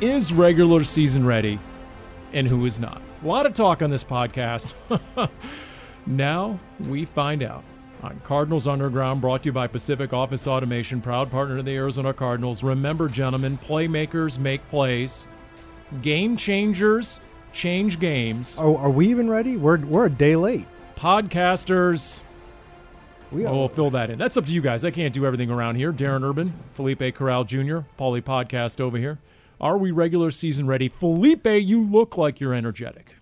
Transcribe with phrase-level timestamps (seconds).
[0.00, 1.58] is regular season ready
[2.32, 3.00] and who is not?
[3.22, 4.74] A lot of talk on this podcast.
[6.06, 7.64] now we find out.
[8.02, 12.12] On Cardinals Underground, brought to you by Pacific Office Automation, proud partner of the Arizona
[12.12, 12.62] Cardinals.
[12.62, 15.24] Remember, gentlemen, playmakers make plays,
[16.02, 17.20] game changers
[17.54, 19.56] change games, Oh, are we even ready?
[19.56, 20.66] We're we're a day late.
[20.96, 22.20] podcasters.
[23.32, 24.18] We Oh, we'll fill that in.
[24.18, 24.84] That's up to you guys.
[24.84, 25.90] I can't do everything around here.
[25.90, 29.18] Darren Urban, Felipe Corral Jr., Paulie Podcast over here.
[29.60, 30.88] Are we regular season ready?
[30.88, 33.16] Felipe, you look like you're energetic.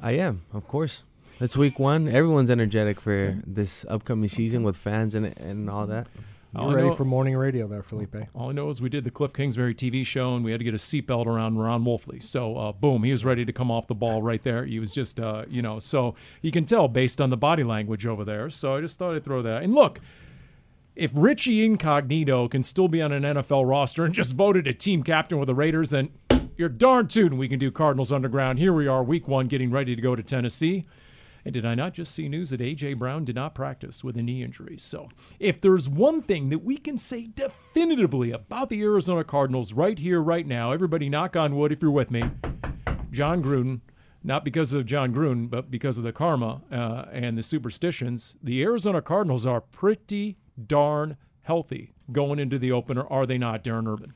[0.00, 1.04] I am, of course.
[1.40, 2.08] It's week one.
[2.08, 6.06] Everyone's energetic for this upcoming season with fans and and all that.
[6.54, 8.14] All You're I ready know- for morning radio there, Felipe.
[8.34, 10.64] All I know is we did the Cliff Kingsbury TV show and we had to
[10.64, 12.22] get a seatbelt around Ron Wolfley.
[12.22, 14.66] So, uh, boom, he was ready to come off the ball right there.
[14.66, 18.04] He was just, uh, you know, so you can tell based on the body language
[18.04, 18.50] over there.
[18.50, 19.62] So I just thought I'd throw that.
[19.62, 20.00] And look,
[20.94, 25.02] if Richie Incognito can still be on an NFL roster and just voted a team
[25.02, 26.10] captain with the Raiders, then
[26.56, 28.58] you're darn tootin' we can do Cardinals Underground.
[28.58, 30.86] Here we are, week one, getting ready to go to Tennessee.
[31.44, 32.94] And did I not just see news that A.J.
[32.94, 34.76] Brown did not practice with a knee injury?
[34.78, 35.08] So,
[35.40, 40.20] if there's one thing that we can say definitively about the Arizona Cardinals right here,
[40.20, 42.30] right now, everybody knock on wood if you're with me,
[43.10, 43.80] John Gruden,
[44.22, 48.62] not because of John Gruden, but because of the karma uh, and the superstitions, the
[48.62, 50.36] Arizona Cardinals are pretty
[50.66, 54.12] darn healthy going into the opener, are they not, Darren Urban?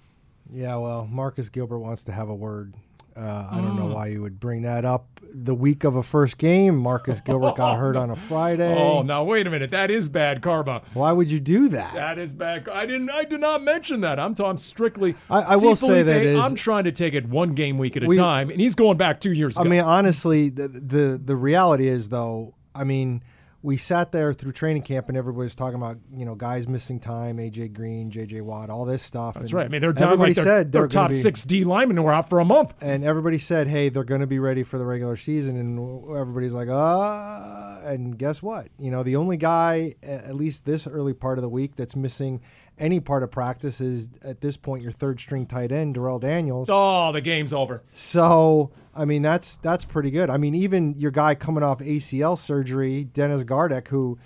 [0.52, 2.74] Yeah, well, Marcus Gilbert wants to have a word.
[3.16, 3.78] Uh, I don't Mm.
[3.78, 6.76] know why you would bring that up the week of a first game.
[6.76, 8.76] Marcus Gilbert got hurt on a Friday.
[8.78, 9.70] Oh, now wait a minute.
[9.70, 10.82] That is bad karma.
[10.92, 11.94] Why would you do that?
[11.94, 12.68] That is bad.
[12.68, 13.08] I didn't.
[13.10, 14.20] I did not mention that.
[14.20, 15.14] I'm talking strictly.
[15.30, 18.02] I- I will say that is- I'm trying to take it one game week at
[18.04, 19.70] a We- time, and he's going back two years I ago.
[19.70, 22.52] mean, honestly, the, the the reality is though.
[22.74, 23.22] I mean,
[23.66, 27.00] we sat there through training camp and everybody was talking about you know guys missing
[27.00, 29.34] time, AJ Green, JJ Watt, all this stuff.
[29.34, 29.64] That's and right.
[29.64, 32.30] I mean, they're down like their, said their top be- six D linemen were out
[32.30, 32.74] for a month.
[32.80, 36.52] and everybody said, "Hey, they're going to be ready for the regular season," and everybody's
[36.52, 38.68] like, "Uh," and guess what?
[38.78, 42.42] You know, the only guy, at least this early part of the week, that's missing
[42.78, 46.68] any part of practice is at this point your third string tight end, Darrell Daniels.
[46.70, 47.82] Oh, the game's over.
[47.94, 50.30] So, I mean, that's that's pretty good.
[50.30, 54.18] I mean, even your guy coming off ACL surgery, Dennis Gardeck, who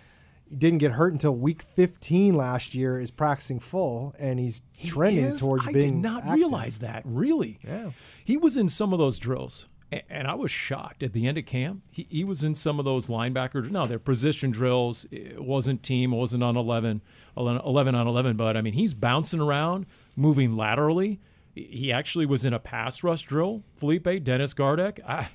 [0.57, 5.25] didn't get hurt until week 15 last year, is practicing full, and he's He trending
[5.25, 5.41] is?
[5.41, 6.03] towards I being.
[6.03, 6.35] did not active.
[6.35, 7.03] realize that.
[7.05, 7.61] Really?
[7.65, 7.91] Yeah.
[8.25, 9.69] He was in some of those drills,
[10.09, 11.83] and I was shocked at the end of camp.
[11.91, 13.71] He, he was in some of those linebackers.
[13.71, 15.07] No, they're position drills.
[15.11, 16.13] It wasn't team.
[16.13, 17.01] It wasn't on 11,
[17.37, 18.37] 11, 11 on 11.
[18.37, 19.87] But I mean, he's bouncing around,
[20.17, 21.21] moving laterally.
[21.55, 23.65] He actually was in a pass rush drill.
[23.77, 25.01] Felipe Dennis Gardeck.
[25.07, 25.31] I,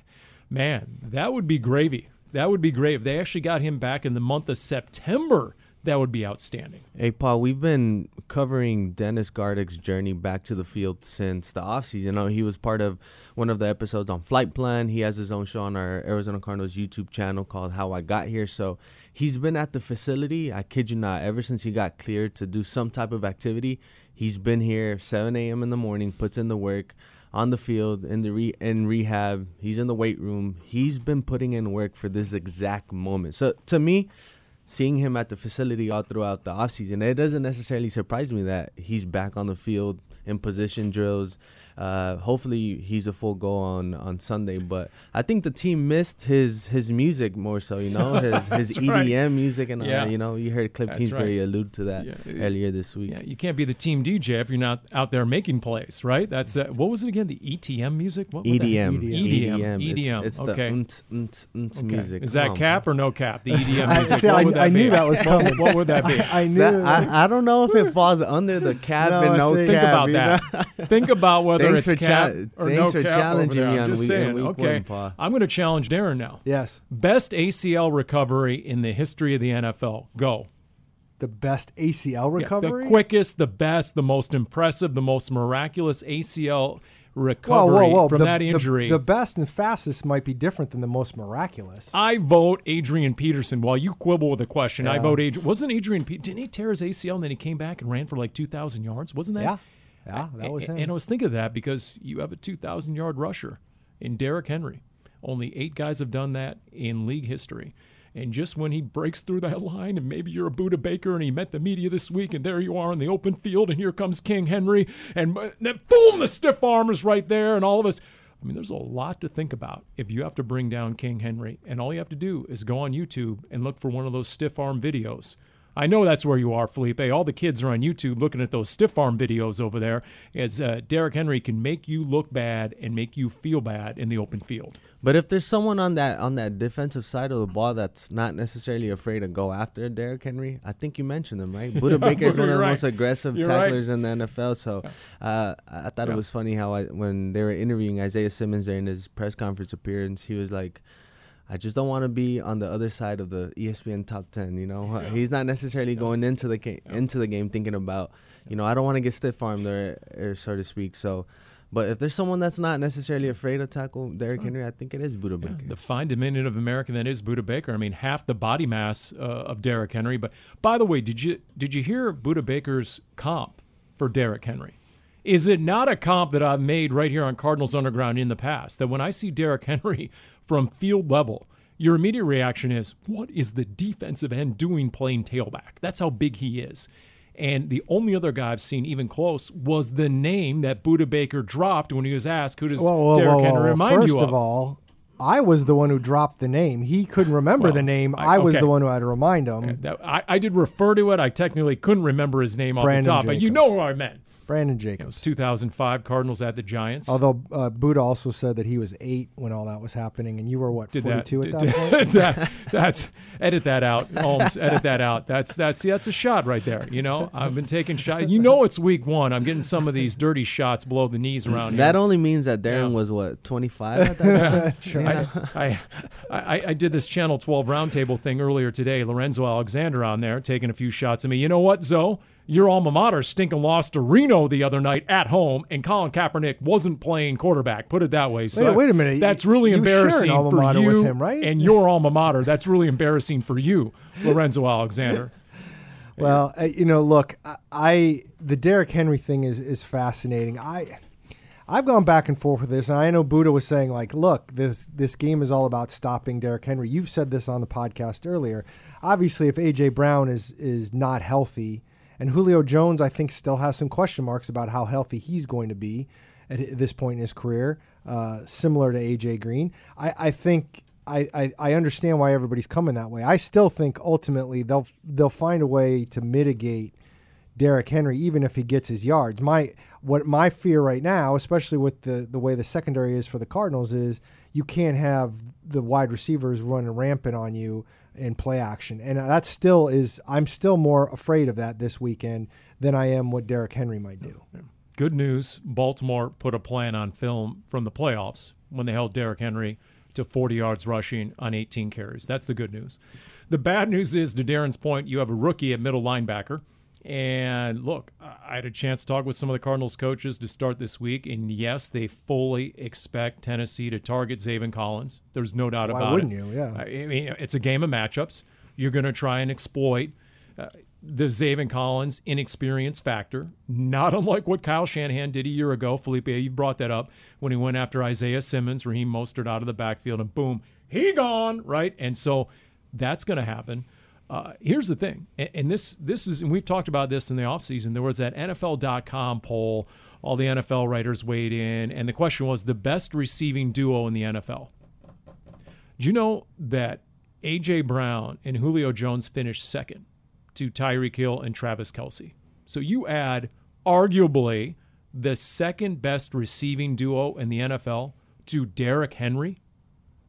[0.48, 2.08] man, that would be gravy.
[2.32, 5.54] That would be great if they actually got him back in the month of September.
[5.86, 6.80] That would be outstanding.
[6.98, 12.02] Hey, Paul, we've been covering Dennis Gardeck's journey back to the field since the offseason.
[12.02, 12.98] You know, he was part of
[13.36, 14.88] one of the episodes on Flight Plan.
[14.88, 18.26] He has his own show on our Arizona Cardinals YouTube channel called How I Got
[18.26, 18.48] Here.
[18.48, 18.78] So
[19.12, 22.48] he's been at the facility, I kid you not, ever since he got cleared to
[22.48, 23.78] do some type of activity.
[24.12, 25.62] He's been here 7 a.m.
[25.62, 26.96] in the morning, puts in the work
[27.32, 29.46] on the field in the re- in rehab.
[29.60, 30.56] He's in the weight room.
[30.64, 33.36] He's been putting in work for this exact moment.
[33.36, 34.08] So to me,
[34.66, 38.72] seeing him at the facility all throughout the offseason, it doesn't necessarily surprise me that
[38.76, 41.38] he's back on the field in position drills.
[41.76, 44.56] Uh, hopefully, he's a full go on on Sunday.
[44.56, 47.78] But I think the team missed his his music more so.
[47.78, 49.06] You know, his his That's right.
[49.06, 50.02] EDM music and Yeah.
[50.02, 51.44] uh, you know, you heard Cliff That's Kingsbury right.
[51.44, 52.44] allude to that Yeah.
[52.44, 53.10] earlier this week.
[53.10, 56.28] Yeah, you can't be the team DJ if you're not out there making plays, right?
[56.30, 57.26] That's uh, what was it again?
[57.26, 58.28] The ETM music?
[58.30, 58.62] What was that?
[58.66, 60.24] EDM, EDM, It's- EDM.
[60.24, 60.54] It's, okay.
[60.54, 61.86] the unt, unt, unt Okay.
[61.86, 62.22] music.
[62.22, 63.44] Is Come that on, cap or no cap?
[63.44, 64.18] The EDM I, music.
[64.18, 64.74] see, what I, would that I be?
[64.84, 65.58] knew that was What- coming.
[65.58, 66.20] What would that be?
[66.20, 66.58] I, I knew.
[66.58, 69.66] That, I, I don't know if it falls under the cap No, and no see-
[69.66, 69.76] cap.
[69.76, 70.42] Think about you that.
[70.78, 70.84] know?
[70.86, 73.70] Think about whether Thanks it's for cap cha- or thanks no for cap challenging over
[73.70, 73.70] there.
[73.72, 74.34] me I'm on just week- saying.
[74.34, 75.14] week okay, one, Pa.
[75.18, 76.40] I'm going to challenge Darren now.
[76.44, 76.80] Yes.
[76.90, 80.06] Best ACL recovery in the history of the NFL.
[80.16, 80.48] Go.
[81.18, 82.84] The best ACL Yeah, recovery?
[82.84, 86.80] the quickest, the best, the most impressive, the most miraculous ACL
[87.14, 88.08] recovery whoa, whoa.
[88.10, 88.90] from the, that injury.
[88.90, 91.90] The, best and fastest might be different than the most miraculous.
[91.94, 93.62] I vote Adrian Peterson.
[93.62, 95.46] While you quibble with the question, I vote Adrian.
[95.46, 96.04] Wasn't Adrian?
[96.04, 98.34] Pe- didn't he tear his ACL and then he came back and ran for like
[98.34, 99.14] two thousand yards?
[99.14, 99.44] Wasn't that?
[99.44, 99.56] yeah.
[100.06, 100.76] Yeah, that was him.
[100.76, 103.60] And I was thinking of that because you have a 2,000 yard rusher
[104.00, 104.82] in Derrick Henry.
[105.22, 107.74] Only eight guys have done that in league history.
[108.14, 111.22] And just when he breaks through that line, and maybe you're a Budda Baker, and
[111.22, 113.78] he met the media this week, and there you are in the open field, and
[113.78, 117.64] here comes King Henry, uh, and then boom, the stiff arm is right there, and
[117.64, 118.00] all of us.
[118.42, 121.20] I mean, there's a lot to think about if you have to bring down King
[121.20, 124.06] Henry, and all you have to do is go on YouTube and look for one
[124.06, 125.36] of those stiff arm videos.
[125.76, 127.00] I know that's where you are, Felipe.
[127.00, 130.02] All the kids are on YouTube looking at those stiff arm videos over there.
[130.34, 134.08] As uh, Derrick Henry can make you look bad and make you feel bad in
[134.08, 134.78] the open field.
[135.02, 138.34] But if there's someone on that on that defensive side of the ball that's not
[138.34, 141.72] necessarily afraid to go after Derrick Henry, I think you mentioned him, right?
[141.74, 142.70] Budda Baker is one of the right.
[142.70, 143.64] most aggressive You're right.
[143.64, 144.56] tacklers in the NFL.
[144.56, 144.82] So
[145.20, 146.14] uh, I thought Yeah.
[146.14, 149.72] it was funny how I, when they were interviewing Isaiah Simmons during his press conference
[149.72, 150.80] appearance, he was like.
[151.48, 154.56] I just don't want to be on the other side of the ESPN top ten.
[154.56, 158.10] You know, he's not necessarily going into the game into the game thinking about,
[158.48, 160.96] you know, I don't want to get stiff armed or, or so to speak.
[160.96, 161.26] So,
[161.72, 165.00] but if there's someone that's not necessarily afraid to tackle Derrick Henry, I think it
[165.00, 165.68] is Budda Baker.
[165.68, 167.72] The fine diminutive of America that is Budda Baker.
[167.72, 170.16] I mean, half the body mass uh, of Derrick Henry.
[170.16, 170.32] But
[170.62, 173.62] by the way, did you did you hear Budda Baker's comp
[173.96, 174.78] for Derrick Henry?
[175.26, 178.36] Is it not a comp that I've made right here on Cardinals Underground in the
[178.36, 178.78] past?
[178.78, 180.08] That when I see Derrick Henry
[180.46, 181.46] from field level,
[181.76, 186.36] your immediate reaction is, "What is the defensive end doing playing tailback?" That's how big
[186.36, 186.88] he is.
[187.38, 191.42] And the only other guy I've seen even close was the name that Budda Baker
[191.42, 194.14] dropped when he was asked, "Who does Whoa, whoa, Derrick whoa, Henry remind First you
[194.14, 194.80] of?" First of all,
[195.20, 196.82] I was the one who dropped the name.
[196.82, 198.14] He couldn't remember Well, the name.
[198.16, 198.60] I- I, was okay.
[198.60, 199.78] the one who had to remind him.
[200.04, 201.20] I, I did refer to it.
[201.20, 203.92] I technically couldn't remember his name off Brandon the top, but you know who I
[203.94, 204.20] meant.
[204.46, 205.20] Brandon It was Jacobs.
[205.20, 207.08] 2005 Cardinals at the Giants.
[207.08, 210.48] Although uh, Budda also said that he was eight when all that was happening, and
[210.48, 212.12] you were what did that, forty-two at did- that point.
[212.12, 213.08] that- that's
[213.40, 214.56] edit that out, Holmes.
[214.56, 215.26] edit that out.
[215.26, 216.86] That's that's see, that's a shot right there.
[216.90, 218.26] You know, I've been taking shots.
[218.28, 219.32] You know, it's week one.
[219.32, 221.78] I'm getting some of these dirty shots below the knees around here.
[221.78, 222.96] That only means that Darren Yeah.
[222.96, 224.52] was what 25 at that time.
[224.64, 225.28] That's right.
[225.54, 225.80] I,
[226.30, 229.04] I, I, I did this Channel 12 roundtable thing earlier today.
[229.04, 231.36] Lorenzo Alexander on there taking a few shots at me.
[231.36, 232.18] You know what, Zoe?
[232.48, 236.60] Your alma mater stinking lost to Reno the other night at home, and Colin Kaepernick
[236.60, 237.88] wasn't playing quarterback.
[237.88, 238.46] Put it that way.
[238.46, 239.18] So Wait- wait a minute.
[239.18, 241.42] That's really You embarrassing alma for you him, right?
[241.42, 242.44] and your alma mater.
[242.44, 243.92] That's really embarrassing for you,
[244.24, 245.32] Lorenzo Alexander.
[246.18, 250.58] Well, uh, you know, look, I, I the Derrick Henry thing is is fascinating.
[250.58, 250.98] I
[251.68, 254.50] I've gone back and forth with this, and I know Budda was saying like, look,
[254.54, 256.88] this this game is all about stopping Derrick Henry.
[256.88, 258.64] You've said this on the podcast earlier.
[259.02, 261.82] Obviously, if AJ Brown is is not healthy,
[262.18, 265.68] and Julio Jones, I think, still has some question marks about how healthy he's going
[265.68, 266.08] to be
[266.48, 269.72] at this point in his career, uh, similar to AJ Green.
[269.96, 273.22] I, I think I, I, I understand why everybody's coming that way.
[273.22, 276.94] I still think ultimately they'll they'll find a way to mitigate
[277.56, 279.40] Derrick Henry, even if he gets his yards.
[279.40, 283.38] My what my fear right now, especially with the the way the secondary is for
[283.38, 284.20] the Cardinals, is
[284.52, 287.84] you can't have the wide receivers running rampant on you
[288.16, 290.20] in play action, and that still is.
[290.26, 292.48] I'm still more afraid of that this weekend
[292.80, 294.42] than I am what Derrick Henry might do.
[294.96, 299.40] Good news Baltimore put a plan on film from the playoffs when they held Derrick
[299.40, 299.78] Henry
[300.14, 302.26] to 40 yards rushing on 18 carries.
[302.26, 302.98] That's the good news.
[303.50, 306.62] The bad news is, to Darren's point, you have a rookie at middle linebacker.
[307.06, 310.48] And look, I had a chance to talk with some of the Cardinals coaches to
[310.48, 315.20] start this week, and yes, they fully expect Tennessee to target Zaven Collins.
[315.32, 316.36] There's no doubt Why about wouldn't it.
[316.36, 316.50] you?
[316.52, 316.72] Yeah.
[316.76, 318.42] I mean, it's a game of matchups.
[318.74, 320.10] You're going to try and exploit
[320.58, 320.66] uh,
[321.00, 325.96] the Zaven Collins inexperience factor, not unlike what Kyle Shanahan did a year ago.
[325.96, 329.66] Felipe, you brought that up when he went after Isaiah Simmons, Raheem Mostert out of
[329.66, 331.94] the backfield, and boom, he gone, right?
[332.00, 332.48] And so
[332.92, 333.84] that's going to happen.
[334.28, 337.36] Uh, here's the thing, and, and this this is, and we've talked about this in
[337.36, 337.92] the offseason.
[337.92, 339.88] There was that NFL.com poll.
[340.22, 344.14] All the NFL writers weighed in, and the question was the best receiving duo in
[344.14, 344.68] the NFL.
[345.98, 347.02] Do you know that
[347.44, 347.82] A.J.
[347.82, 350.04] Brown and Julio Jones finished second
[350.54, 352.34] to Tyreek Hill and Travis Kelce?
[352.64, 353.50] So you add
[353.86, 354.74] arguably
[355.14, 358.14] the second best receiving duo in the NFL
[358.46, 359.62] to Derrick Henry.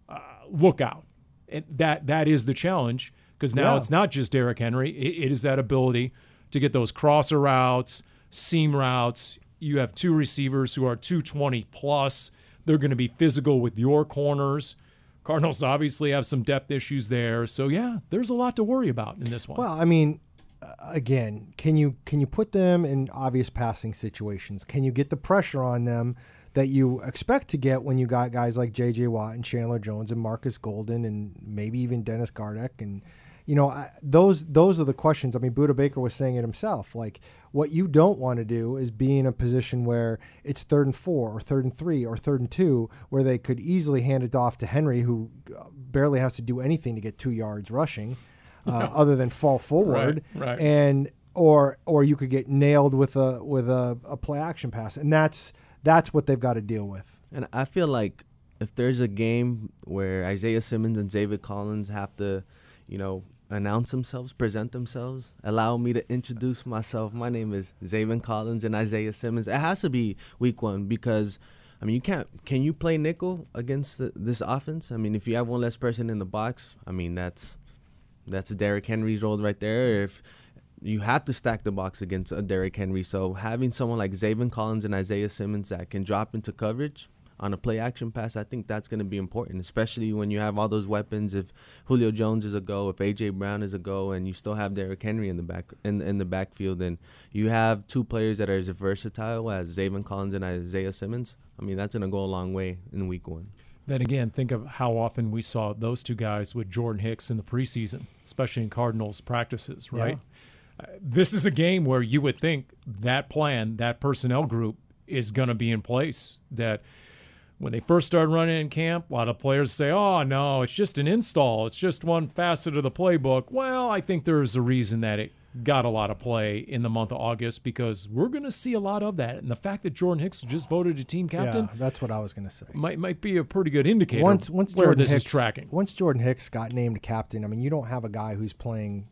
[0.08, 1.06] Uh, look out.
[1.50, 3.78] And that that is the challenge because now Yeah.
[3.78, 4.90] it's not just Derrick Henry.
[4.92, 6.14] It, it is that ability
[6.52, 9.38] to get those crosser routes, seam routes.
[9.60, 12.32] You have two receivers who are 220 plus.
[12.66, 14.76] They're going to be physical with your corners.
[15.24, 17.46] Cardinals obviously have some depth issues there.
[17.48, 19.58] So yeah, there's a lot to worry about in this one.
[19.58, 20.20] Well, I mean,
[20.62, 24.64] uh, again, can you can you put them in obvious passing situations?
[24.64, 26.16] Can you get the pressure on them
[26.54, 29.08] that you expect to get when you got guys like J.J.
[29.08, 33.02] Watt and Chandler Jones and Marcus Golden and maybe even Dennis Gardeck and
[33.48, 35.36] you know I, those those are the questions.
[35.36, 36.94] I mean, Budda Baker was saying it himself.
[36.94, 37.20] Like
[37.52, 40.96] what you don't want to do is be in a position where it's third and
[40.96, 44.36] four or third and three or third and two, where they could easily hand it
[44.36, 48.16] off to Henry, who uh, barely has to do anything to get two yards rushing,
[48.68, 50.60] uh, other than fall forward, Right, right.
[50.60, 54.98] and or or you could get nailed with a with a, a play action pass,
[54.98, 57.22] and that's that's what they've got to deal with.
[57.32, 58.26] And I feel like
[58.60, 62.44] if there's a game where Isaiah Simmons and David Collins have to,
[62.88, 67.14] you know, announce themselves, present themselves, allow me to introduce myself.
[67.14, 69.48] My name is Zaven Collins and Isaiah Simmons.
[69.48, 71.40] It has to be week one because,
[71.82, 72.28] I mean, you can't.
[72.46, 74.92] Can you play nickel against the, this offense?
[74.92, 77.58] I mean, if you have one less person in the box, I mean, that's
[78.28, 80.04] that's Derrick Henry's role right there.
[80.04, 80.22] If
[80.82, 84.52] you have to stack the box against a Derrick Henry, so having someone like Zaven
[84.52, 87.10] Collins and Isaiah Simmons that can drop into coverage
[87.40, 90.40] on a play action pass, I think that's going to be important, especially when you
[90.40, 91.36] have all those weapons.
[91.36, 91.54] If
[91.86, 94.74] Julio Jones is a go, if AJ Brown is a go, and you still have
[94.74, 96.98] Derrick Henry in the back in in the backfield, and
[97.32, 101.36] you have two players that are as versatile as Zaven Collins and Isaiah Simmons.
[101.60, 103.48] I mean, that's going to go a long way in Week One.
[103.88, 107.38] Then again, think of how often we saw those two guys with Jordan Hicks in
[107.38, 110.20] the preseason, especially in Cardinals practices, right?
[110.78, 114.78] Uh, this is a game where you would think that plan, that personnel group
[115.08, 116.40] is going to be in place.
[116.52, 116.82] That
[117.60, 120.74] when they first started running in camp, a lot of players say, oh, no, it's
[120.74, 121.66] just an install.
[121.66, 123.52] It's just one facet of the playbook.
[123.52, 125.34] Well, I think there's a reason that it
[125.64, 128.74] got a lot of play in the month of August because we're going to see
[128.74, 129.38] a lot of that.
[129.38, 132.20] And the fact that Jordan Hicks just voted a team captain yeah, that's what I
[132.20, 132.68] was going to say.
[132.74, 135.68] might might be a pretty good indicator once once where Jordan this Hicks, is tracking.
[135.72, 139.08] Once Jordan Hicks got named captain, I mean, you don't have a guy who's playing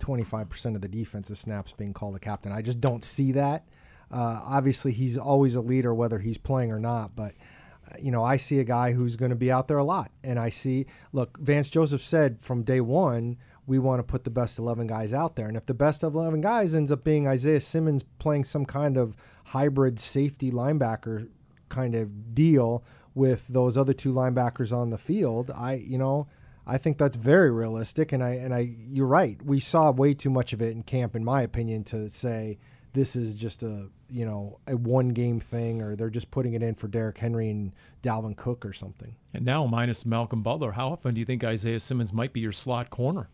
[0.00, 2.52] 25% of the defensive snaps being called a captain.
[2.52, 3.66] I just don't see that.
[4.10, 7.14] Uh, obviously, he's always a leader, whether he's playing or not.
[7.16, 7.34] But
[8.00, 10.38] you know, I see a guy who's going to be out there a lot, and
[10.38, 10.86] I see.
[11.12, 13.36] Look, Vance Joseph said from day one
[13.66, 15.46] we want to put the best 11 guys out there.
[15.46, 19.16] And if the best 11 guys ends up being Isaiah Simmons playing some kind of
[19.46, 21.28] hybrid safety linebacker
[21.68, 22.84] kind of deal
[23.14, 26.26] with those other two linebackers on the field, I, you know,
[26.66, 28.12] I think that's very realistic.
[28.12, 29.40] And I, and I, you're right.
[29.44, 32.58] We saw way too much of it in camp, in my opinion, to say
[32.94, 36.62] this is just a, you know, a one game thing or they're just putting it
[36.62, 39.16] in for Derrick Henry and Dalvin Cook or something.
[39.32, 42.52] And now, minus Malcolm Butler, how often do you think Isaiah Simmons might be your
[42.52, 43.28] slot corner?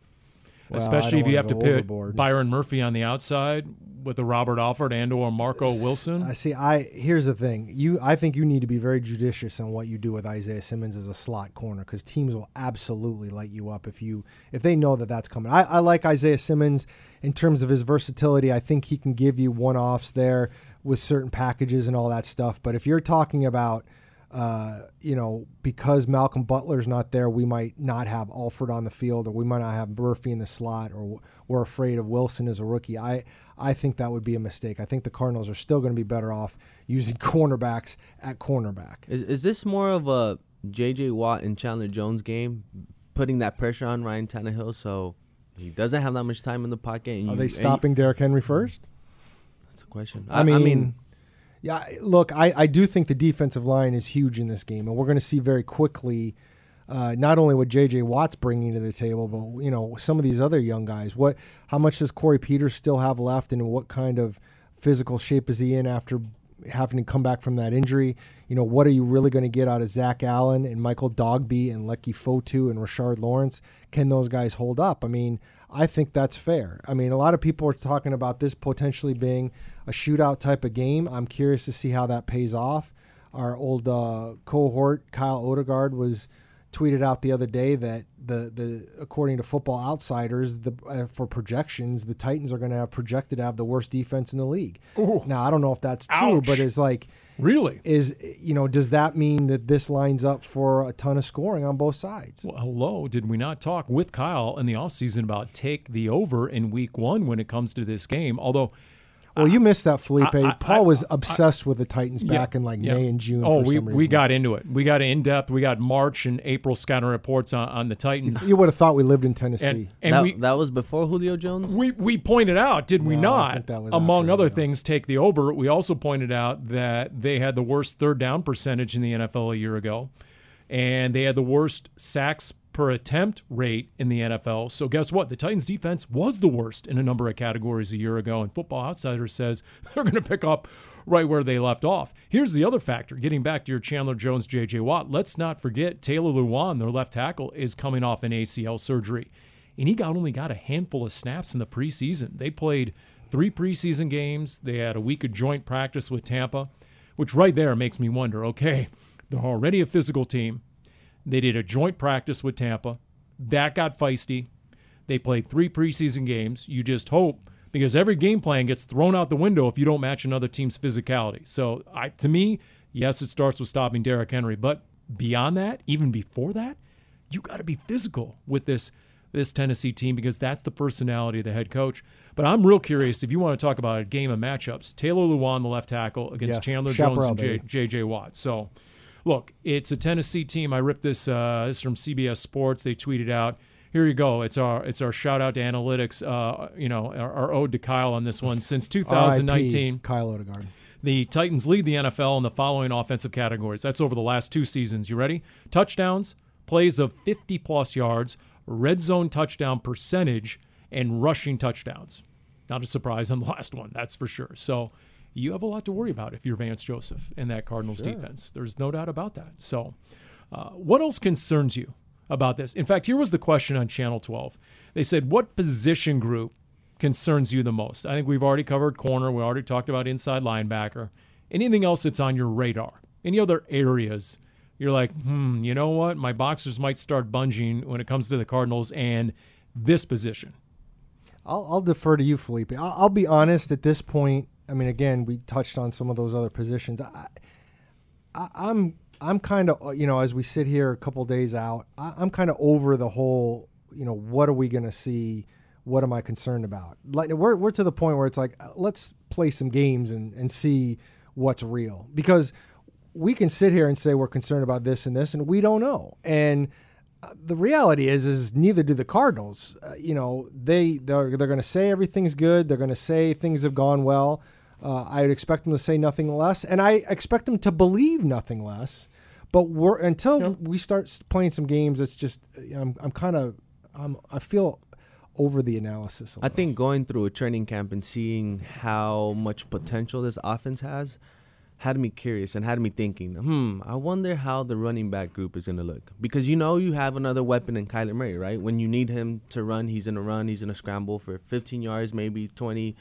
[0.71, 2.15] Well, Especially if you have to put overboard.
[2.15, 3.67] Byron Murphy on the outside
[4.05, 6.23] with a Robert Alford and or Marco Wilson.
[6.23, 6.55] I see.
[6.55, 7.71] I here's the thing.
[7.73, 10.63] You, I think you need to be very judicious on what you do with Isaiah
[10.63, 14.63] Simmons as a slot corner because teams will absolutely light you up if you if
[14.63, 15.51] they know that that's coming.
[15.51, 16.87] I, I like Isaiah Simmons
[17.23, 18.53] in terms of his versatility.
[18.53, 20.51] I think he can give you one offs there
[20.89, 22.61] with certain packages and all that stuff.
[22.63, 23.85] But if you're talking about
[24.31, 28.91] uh, you know, because Malcolm Butler's not there, we might not have Alford on the
[28.91, 32.47] field, or we might not have Murphy in the slot, or we're afraid of Wilson
[32.47, 32.99] as a rookie.
[32.99, 33.25] I
[33.57, 34.81] I think that would be a mistake.
[34.81, 38.97] I think the Cardinals are still going to be better off using cornerbacks at cornerback.
[39.09, 40.39] Is is this more of a
[40.71, 41.11] J.J.
[41.13, 42.65] Watt and Chandler Jones game,
[43.15, 45.15] putting that pressure on Ryan Tannehill so
[45.57, 47.13] he doesn't have that much time in the pocket?
[47.13, 48.91] And Are you- they stopping Derrick Henry first?
[49.79, 50.27] That's a question.
[50.29, 50.95] I mean,
[51.63, 54.97] yeah, look, I, I do think the defensive line is huge in this game, and
[54.97, 56.35] we're going to see very quickly
[56.89, 58.03] uh, not only what J.J.
[58.03, 61.15] Watt's bringing to the table, but you know some of these other young guys.
[61.15, 61.37] What,
[61.69, 64.41] how much does Corey Peters still have left, and what kind of
[64.77, 66.21] physical shape is he in after
[66.73, 68.17] having to come back from that injury?
[68.49, 71.11] You know, what are you really going to get out of Zach Allen and Michael
[71.11, 73.63] Dogbe and Leki Fotu and Rashard Lawrence?
[73.93, 75.05] Can those guys hold up?
[75.05, 75.39] I mean,
[75.71, 76.81] I think that's fair.
[76.87, 79.53] I mean, a lot of people are talking about this potentially being
[79.87, 81.07] a shootout type of game.
[81.09, 82.93] I'm curious to see how that pays off.
[83.35, 86.29] Our old uh, cohort, Kyle Odegaard, was
[86.73, 91.27] tweeted out the other day that the the according to Football Outsiders, the uh, for
[91.27, 94.47] projections, the Titans are going to have projected to have the worst defense in the
[94.47, 94.79] league.
[95.27, 96.47] Now, I don't know if that's true, Ouch.
[96.47, 97.09] but it's like
[97.39, 97.81] really?
[97.85, 101.65] is you know does that mean that this lines up for a ton of scoring
[101.65, 102.45] on both sides?
[102.45, 106.49] Well, hello, did we not talk with Kyle in the offseason about take the over
[106.49, 108.39] in week one when it comes to this game?
[108.39, 108.73] Although
[109.39, 110.35] Well, you missed that, Felipe.
[110.35, 112.95] I- I- Paul was I- obsessed with the Titans Yeah, back in like yeah.
[112.95, 113.43] May and June.
[113.45, 114.67] Oh, for we, some we got into it.
[114.71, 115.51] We got in depth.
[115.51, 118.49] We got March and April scouting reports on, on the Titans.
[118.49, 119.67] You would have thought we lived in Tennessee.
[119.67, 121.75] and and that, we, that was before Julio Jones.
[121.75, 123.67] we we pointed out, did we No, I not?
[123.69, 124.55] that was Among after, other yeah.
[124.55, 125.53] things, take the over.
[125.53, 129.55] We also pointed out that they had the worst third down percentage in the NFL
[129.55, 130.11] a year ago,
[130.69, 134.71] and they had the worst sacks per attempt rate in the NFL.
[134.71, 135.31] So guess what?
[135.31, 138.55] The Titans defense was the worst in a number of categories a year ago, and
[138.55, 140.69] Football Outsider says they're going to pick up
[141.05, 142.15] right where they left off.
[142.29, 143.17] Here's the other factor.
[143.17, 144.79] Getting back to your Chandler Jones, J.J.
[144.79, 145.11] Watt.
[145.11, 149.29] Let's not forget Taylor Lewan, their left tackle, is coming off an ACL surgery
[149.77, 152.39] and he got only got a handful of snaps in the preseason.
[152.39, 152.95] They played
[153.31, 154.61] three preseason games.
[154.61, 156.69] They had a week of joint practice with Tampa,
[157.17, 158.45] which right there makes me wonder.
[158.45, 158.87] Okay,
[159.31, 160.63] they're already a physical team.
[161.29, 162.99] They did a joint practice with Tampa.
[163.39, 164.47] That got feisty.
[165.07, 166.69] They played three preseason games.
[166.69, 170.01] You just hope because every game plan gets thrown out the window if you don't
[170.01, 171.47] match another team's physicality.
[171.47, 172.61] So, I, to me,
[172.93, 176.79] yes, it starts with stopping Derrick Henry, but beyond that, even before that,
[177.31, 178.91] you got to be physical with this
[179.31, 182.03] this Tennessee team because that's the personality of the head coach.
[182.35, 184.97] But I'm real curious if you want to talk about a game of matchups.
[184.97, 187.87] Taylor Lewan, the left tackle, against Yes, Chandler Chaparral, Jones and J-.
[187.87, 188.05] J.J.
[188.05, 188.37] Watt.
[188.37, 188.71] So,
[189.25, 190.73] look, it's a Tennessee team.
[190.73, 191.29] I ripped this.
[191.29, 192.83] Uh, this is from CBS Sports.
[192.83, 193.59] They tweeted out.
[193.93, 194.43] Here you go.
[194.43, 196.27] It's our it's our shout out to analytics.
[196.27, 198.61] Uh, you know, our, our ode to Kyle on this one.
[198.61, 200.67] Since 2019, RIP Kyle Odegaard.
[201.03, 203.83] the Titans lead the NFL in the following offensive categories.
[203.83, 205.09] That's over the last two seasons.
[205.09, 205.43] You ready?
[205.71, 206.35] Touchdowns,
[206.67, 210.61] plays of 50 plus yards, red zone touchdown percentage,
[210.93, 212.23] and rushing touchdowns.
[212.69, 214.51] Not a surprise on the last one, that's for sure.
[214.55, 214.91] So
[215.39, 218.51] you have a lot to worry about if you're Vance Joseph in that Cardinals defense.
[218.53, 219.53] There's no doubt about that.
[219.59, 219.95] So,
[220.53, 221.95] uh, what else concerns you
[222.31, 222.73] about this?
[222.73, 224.59] In fact, here was the question on Channel 12.
[224.95, 226.53] They said, What position group
[226.99, 228.07] concerns you the most?
[228.07, 229.31] I think we've already covered corner.
[229.31, 231.11] We already talked about inside linebacker.
[231.51, 233.01] Anything else that's on your radar?
[233.25, 234.39] Any other areas
[234.79, 236.17] you're like, hmm, you know what?
[236.17, 239.33] My boxers might start bunging when it comes to the Cardinals and
[239.75, 240.55] this position.
[241.45, 242.73] I'll, I'll defer to you, Felipe.
[242.73, 244.49] I'll, I'll be honest at this point.
[244.69, 247.01] I mean, again, we touched on some of those other positions.
[247.01, 247.27] I,
[248.35, 251.87] I, I'm I'm kind of you know as we sit here a couple days out,
[251.97, 255.47] I, I'm kind of over the whole you know what are we going to see?
[255.85, 256.99] What am I concerned about?
[257.13, 260.35] Like we're we're to the point where it's like uh, let's play some games and
[260.35, 260.99] and see
[261.35, 262.53] what's real because
[263.15, 265.81] we can sit here and say we're concerned about this and this and we don't
[265.81, 266.69] know and
[267.23, 271.47] uh, the reality is is neither do the cardinals uh, you know they they're, they're
[271.47, 274.43] going to say everything's good they're going to say things have gone well
[274.83, 278.25] uh, i would expect them to say nothing less and i expect them to believe
[278.25, 279.09] nothing less
[279.53, 280.57] but we're until Yep.
[280.63, 283.55] we start playing some games it's just uh, i'm, I'm kind of
[283.95, 284.79] I'm, i feel
[285.37, 286.57] over the analysis a I little.
[286.57, 291.19] think going through a training camp and seeing how much potential this offense has
[291.83, 295.57] had me curious and had me thinking, hmm, I wonder how the running back group
[295.57, 296.11] is going to look.
[296.21, 298.61] Because you know you have another weapon in Kyler Murray, right?
[298.61, 301.39] When you need him to run, he's going to run, he's going to scramble for
[301.39, 302.97] 15 yards, maybe 20,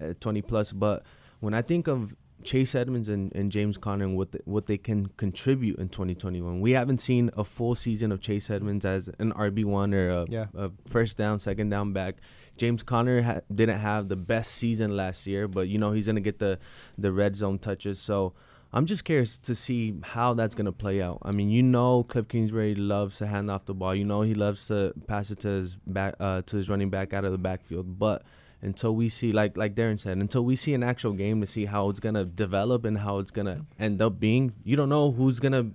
[0.00, 0.72] uh, 20 plus.
[0.72, 1.02] But
[1.40, 4.78] when I think of Chase Edmonds and, and James Conner and what the, what they
[4.78, 9.32] can contribute in 2021, we haven't seen a full season of Chase Edmonds as an
[9.32, 10.46] RB1 or a, Yeah.
[10.54, 12.16] a first down, second down back.
[12.56, 16.20] James Conner ha- didn't have the best season last year, but you know he's gonna
[16.20, 16.58] get the
[16.96, 17.98] the red zone touches.
[17.98, 18.32] So
[18.72, 21.18] I'm just curious to see how that's gonna play out.
[21.22, 23.94] I mean, you know, Cliff Kingsbury loves to hand off the ball.
[23.94, 27.12] You know, he loves to pass it to his back uh, to his running back
[27.12, 27.98] out of the backfield.
[27.98, 28.22] But
[28.66, 31.64] until we see, like like Darren said, until we see an actual game to see
[31.64, 35.40] how it's gonna develop and how it's gonna end up being, you don't know who's
[35.40, 35.70] gonna,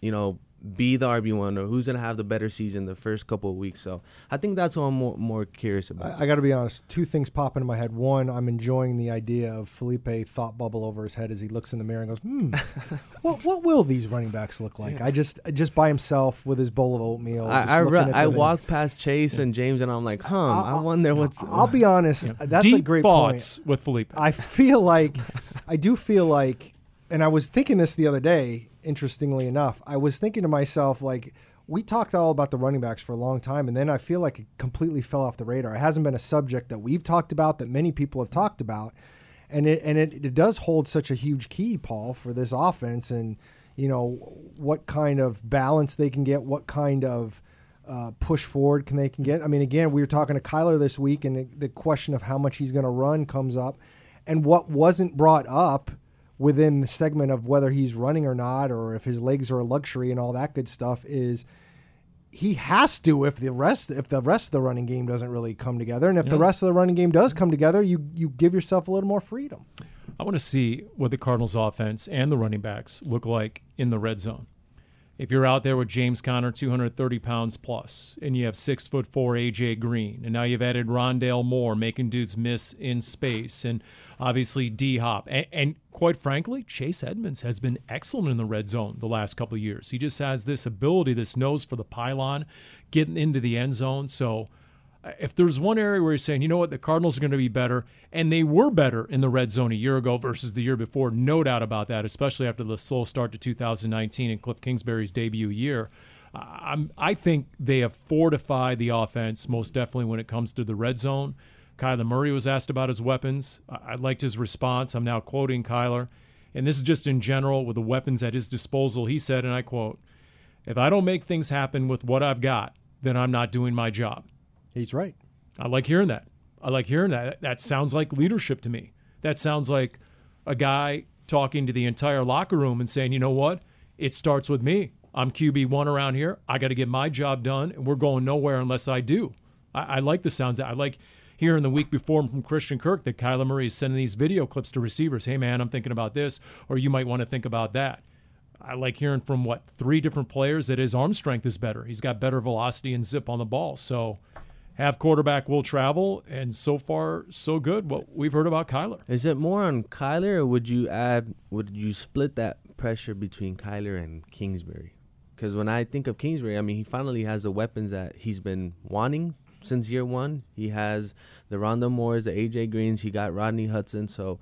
[0.00, 0.38] you know.
[0.76, 3.56] Be the RB one or who's gonna have the better season the first couple of
[3.56, 3.80] weeks.
[3.80, 6.18] So I think that's what I'm more, more curious about.
[6.20, 6.86] I, I got to be honest.
[6.88, 7.92] Two things pop into my head.
[7.92, 11.72] One, I'm enjoying the idea of Felipe thought bubble over his head as he looks
[11.72, 12.50] in the mirror and goes, "Hmm,
[13.22, 16.70] what what will these running backs look like?" I just just by himself with his
[16.70, 17.46] bowl of oatmeal.
[17.46, 20.22] just I I, re- at I the- walk past Chase and James and I'm like,
[20.24, 21.42] huh, I I'll- wonder what's.
[21.44, 22.26] I'll be honest.
[22.38, 23.60] That's Deep a great point.
[23.64, 24.12] with Felipe.
[24.16, 25.16] I feel like
[25.68, 26.74] I do feel like
[27.10, 29.82] and I was thinking this the other day, interestingly enough.
[29.86, 31.34] I was thinking to myself like
[31.66, 34.20] we talked all about the running backs for a long time and then I feel
[34.20, 35.74] like it completely fell off the radar.
[35.74, 38.94] It hasn't been a subject that we've talked about that many people have talked about.
[39.50, 43.10] And it and it, it does hold such a huge key, Paul, for this offense
[43.10, 43.36] and
[43.76, 44.16] you know
[44.56, 47.40] what kind of balance they can get, what kind of
[47.88, 49.42] uh, push forward can they can get.
[49.42, 52.22] I mean, again, we were talking to Kyler this week, and the, the question of
[52.22, 53.78] how much he's going to run comes up,
[54.26, 55.90] and what wasn't brought up
[56.38, 59.64] within the segment of whether he's running or not, or if his legs are a
[59.64, 61.44] luxury and all that good stuff is
[62.30, 65.54] he has to if the rest if the rest of the running game doesn't really
[65.54, 68.28] come together, and if the rest of the running game does come together, you you
[68.28, 69.64] give yourself a little more freedom.
[70.20, 73.90] I want to see what the Cardinals offense and the running backs look like in
[73.90, 74.46] the red zone.
[75.18, 79.04] If you're out there with James Conner, 230 pounds plus, and you have six foot
[79.04, 83.82] four AJ Green, and now you've added Rondale Moore, making dudes miss in space, and
[84.20, 88.68] obviously D Hop, and, and quite frankly, Chase Edmonds has been excellent in the red
[88.68, 89.90] zone the last couple years.
[89.90, 92.46] He just has this ability, this nose for the pylon,
[92.92, 94.08] getting into the end zone.
[94.08, 94.48] So
[95.04, 97.30] Uh, if there's one area where you're saying, you know what, the Cardinals are going
[97.30, 100.54] to be better, and they were better in the red zone a year ago versus
[100.54, 104.42] the year before, no doubt about that, especially after the slow start to 2019 and
[104.42, 105.90] Cliff Kingsbury's debut year.
[106.34, 110.74] I'm, I think they have fortified the offense most definitely when it comes to the
[110.74, 111.34] red zone.
[111.78, 113.60] Kyler Murray was asked about his weapons.
[113.68, 114.94] I, I liked his response.
[114.94, 116.08] I'm now quoting Kyler,
[116.54, 119.06] and this is just in general with the weapons at his disposal.
[119.06, 119.98] He said, and I quote,
[120.66, 123.90] If I don't make things happen with what I've got, then I'm not doing my
[123.90, 124.24] job.
[124.74, 125.14] He's right.
[125.58, 126.28] I like hearing that.
[126.62, 127.40] I like hearing that.
[127.40, 128.92] That sounds like leadership to me.
[129.22, 129.98] That sounds like
[130.46, 133.62] a guy talking to the entire locker room and saying, you know what?
[133.96, 134.92] It starts with me.
[135.14, 136.38] I'm QB1 around here.
[136.48, 139.34] I got to get my job done, and we're going nowhere unless I do.
[139.74, 140.60] I, I like the sounds.
[140.60, 140.98] I like
[141.36, 144.70] hearing the week before from Christian Kirk that Kyler Murray is sending these video clips
[144.72, 145.24] to receivers.
[145.24, 148.02] Hey, man, I'm thinking about this, or you might want to think about that.
[148.60, 151.84] I like hearing from what three different players that his arm strength is better.
[151.84, 153.76] He's got better velocity and zip on the ball.
[153.76, 154.18] So
[154.78, 157.90] have quarterback will travel, and so far so good.
[157.90, 159.00] What we've heard about Kyler.
[159.08, 161.34] Is it more on Kyler, or would you add?
[161.50, 164.94] Would you split that pressure between Kyler and Kingsbury?
[165.34, 168.38] Because when I think of Kingsbury, I mean he finally has the weapons that he's
[168.38, 170.44] been wanting since year one.
[170.54, 171.12] He has
[171.48, 173.02] the Rondale Moores, the AJ Greens.
[173.02, 174.06] He got Rodney Hudson.
[174.06, 174.38] So,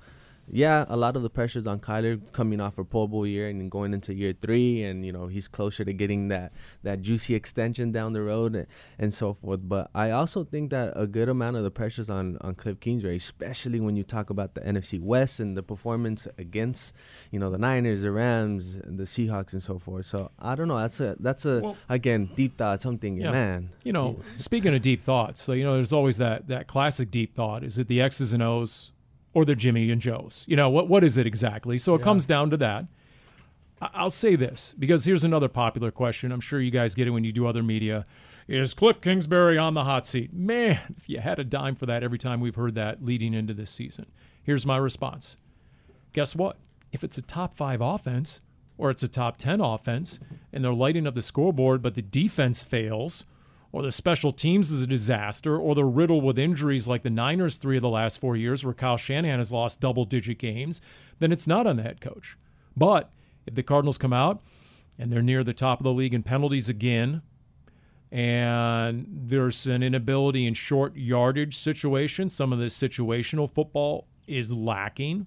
[0.50, 3.70] yeah, a lot of the pressure's on Kyler coming off a Pro Bowl year and
[3.70, 7.90] going into year three, and you know he's closer to getting that that juicy extension
[7.92, 8.66] down the road and,
[8.98, 9.60] and so forth.
[9.64, 13.16] But I also think that a good amount of the pressure's on on Cliff Kingsbury,
[13.16, 16.94] especially when you talk about the NFC West and the performance against
[17.30, 20.06] you know the Niners, the Rams, the Seahawks, and so forth.
[20.06, 20.78] So I don't know.
[20.78, 22.80] That's a that's a Well- again deep thought.
[22.80, 23.32] Something, Yeah.
[23.32, 23.70] man.
[23.84, 27.34] You know, speaking of deep thoughts, so you know, there's always that that classic deep
[27.34, 28.92] thought: is it the X's and O's
[29.36, 30.46] or the Jimmy and Joes?
[30.48, 31.76] You know, what what is it exactly?
[31.76, 32.86] So it comes down to that.
[33.82, 36.32] I'll say this because here's another popular question.
[36.32, 38.06] I'm sure you guys get it when you do other media.
[38.48, 40.32] Is Cliff Kingsbury on the hot seat?
[40.32, 43.52] Man, if you had a dime for that every time we've heard that leading into
[43.52, 44.06] this season.
[44.42, 45.36] Here's my response.
[46.14, 46.56] Guess what?
[46.90, 48.40] If it's a top five offense
[48.78, 50.18] or it's a top 10 offense
[50.50, 53.26] and they're lighting up the scoreboard, but the defense fails,
[53.76, 57.58] or the special teams is a disaster, or they're riddled with injuries like the Niners
[57.58, 60.80] three of the last four years where Kyle Shanahan has lost double digit games,
[61.18, 62.38] then it's not on the head coach.
[62.74, 63.10] But
[63.44, 64.40] if the Cardinals come out
[64.98, 67.20] and they're near the top of the league in penalties again,
[68.10, 75.26] and there's an inability in short yardage situations, some of the situational football is lacking,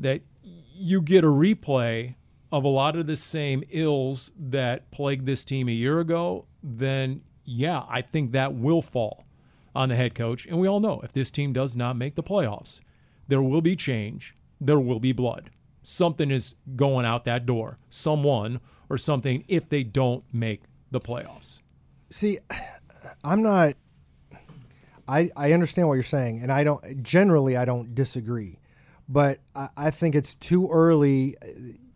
[0.00, 0.22] that
[0.74, 2.16] you get a replay
[2.50, 7.20] of a lot of the same ills that plagued this team a year ago, then
[7.48, 9.24] yeah, I think that will fall
[9.74, 10.44] on the head coach.
[10.46, 12.80] And we all know if this team does not make the playoffs,
[13.26, 15.50] there will be change, there will be blood.
[15.82, 21.60] Something is going out that door, someone or something, if they don't make the playoffs.
[22.10, 22.38] See,
[23.24, 23.74] I'm not.
[25.06, 27.02] I I understand what you're saying, and I don't.
[27.02, 28.58] Generally, I don't disagree,
[29.08, 31.34] but I, I think it's too early.
[31.40, 31.46] Uh,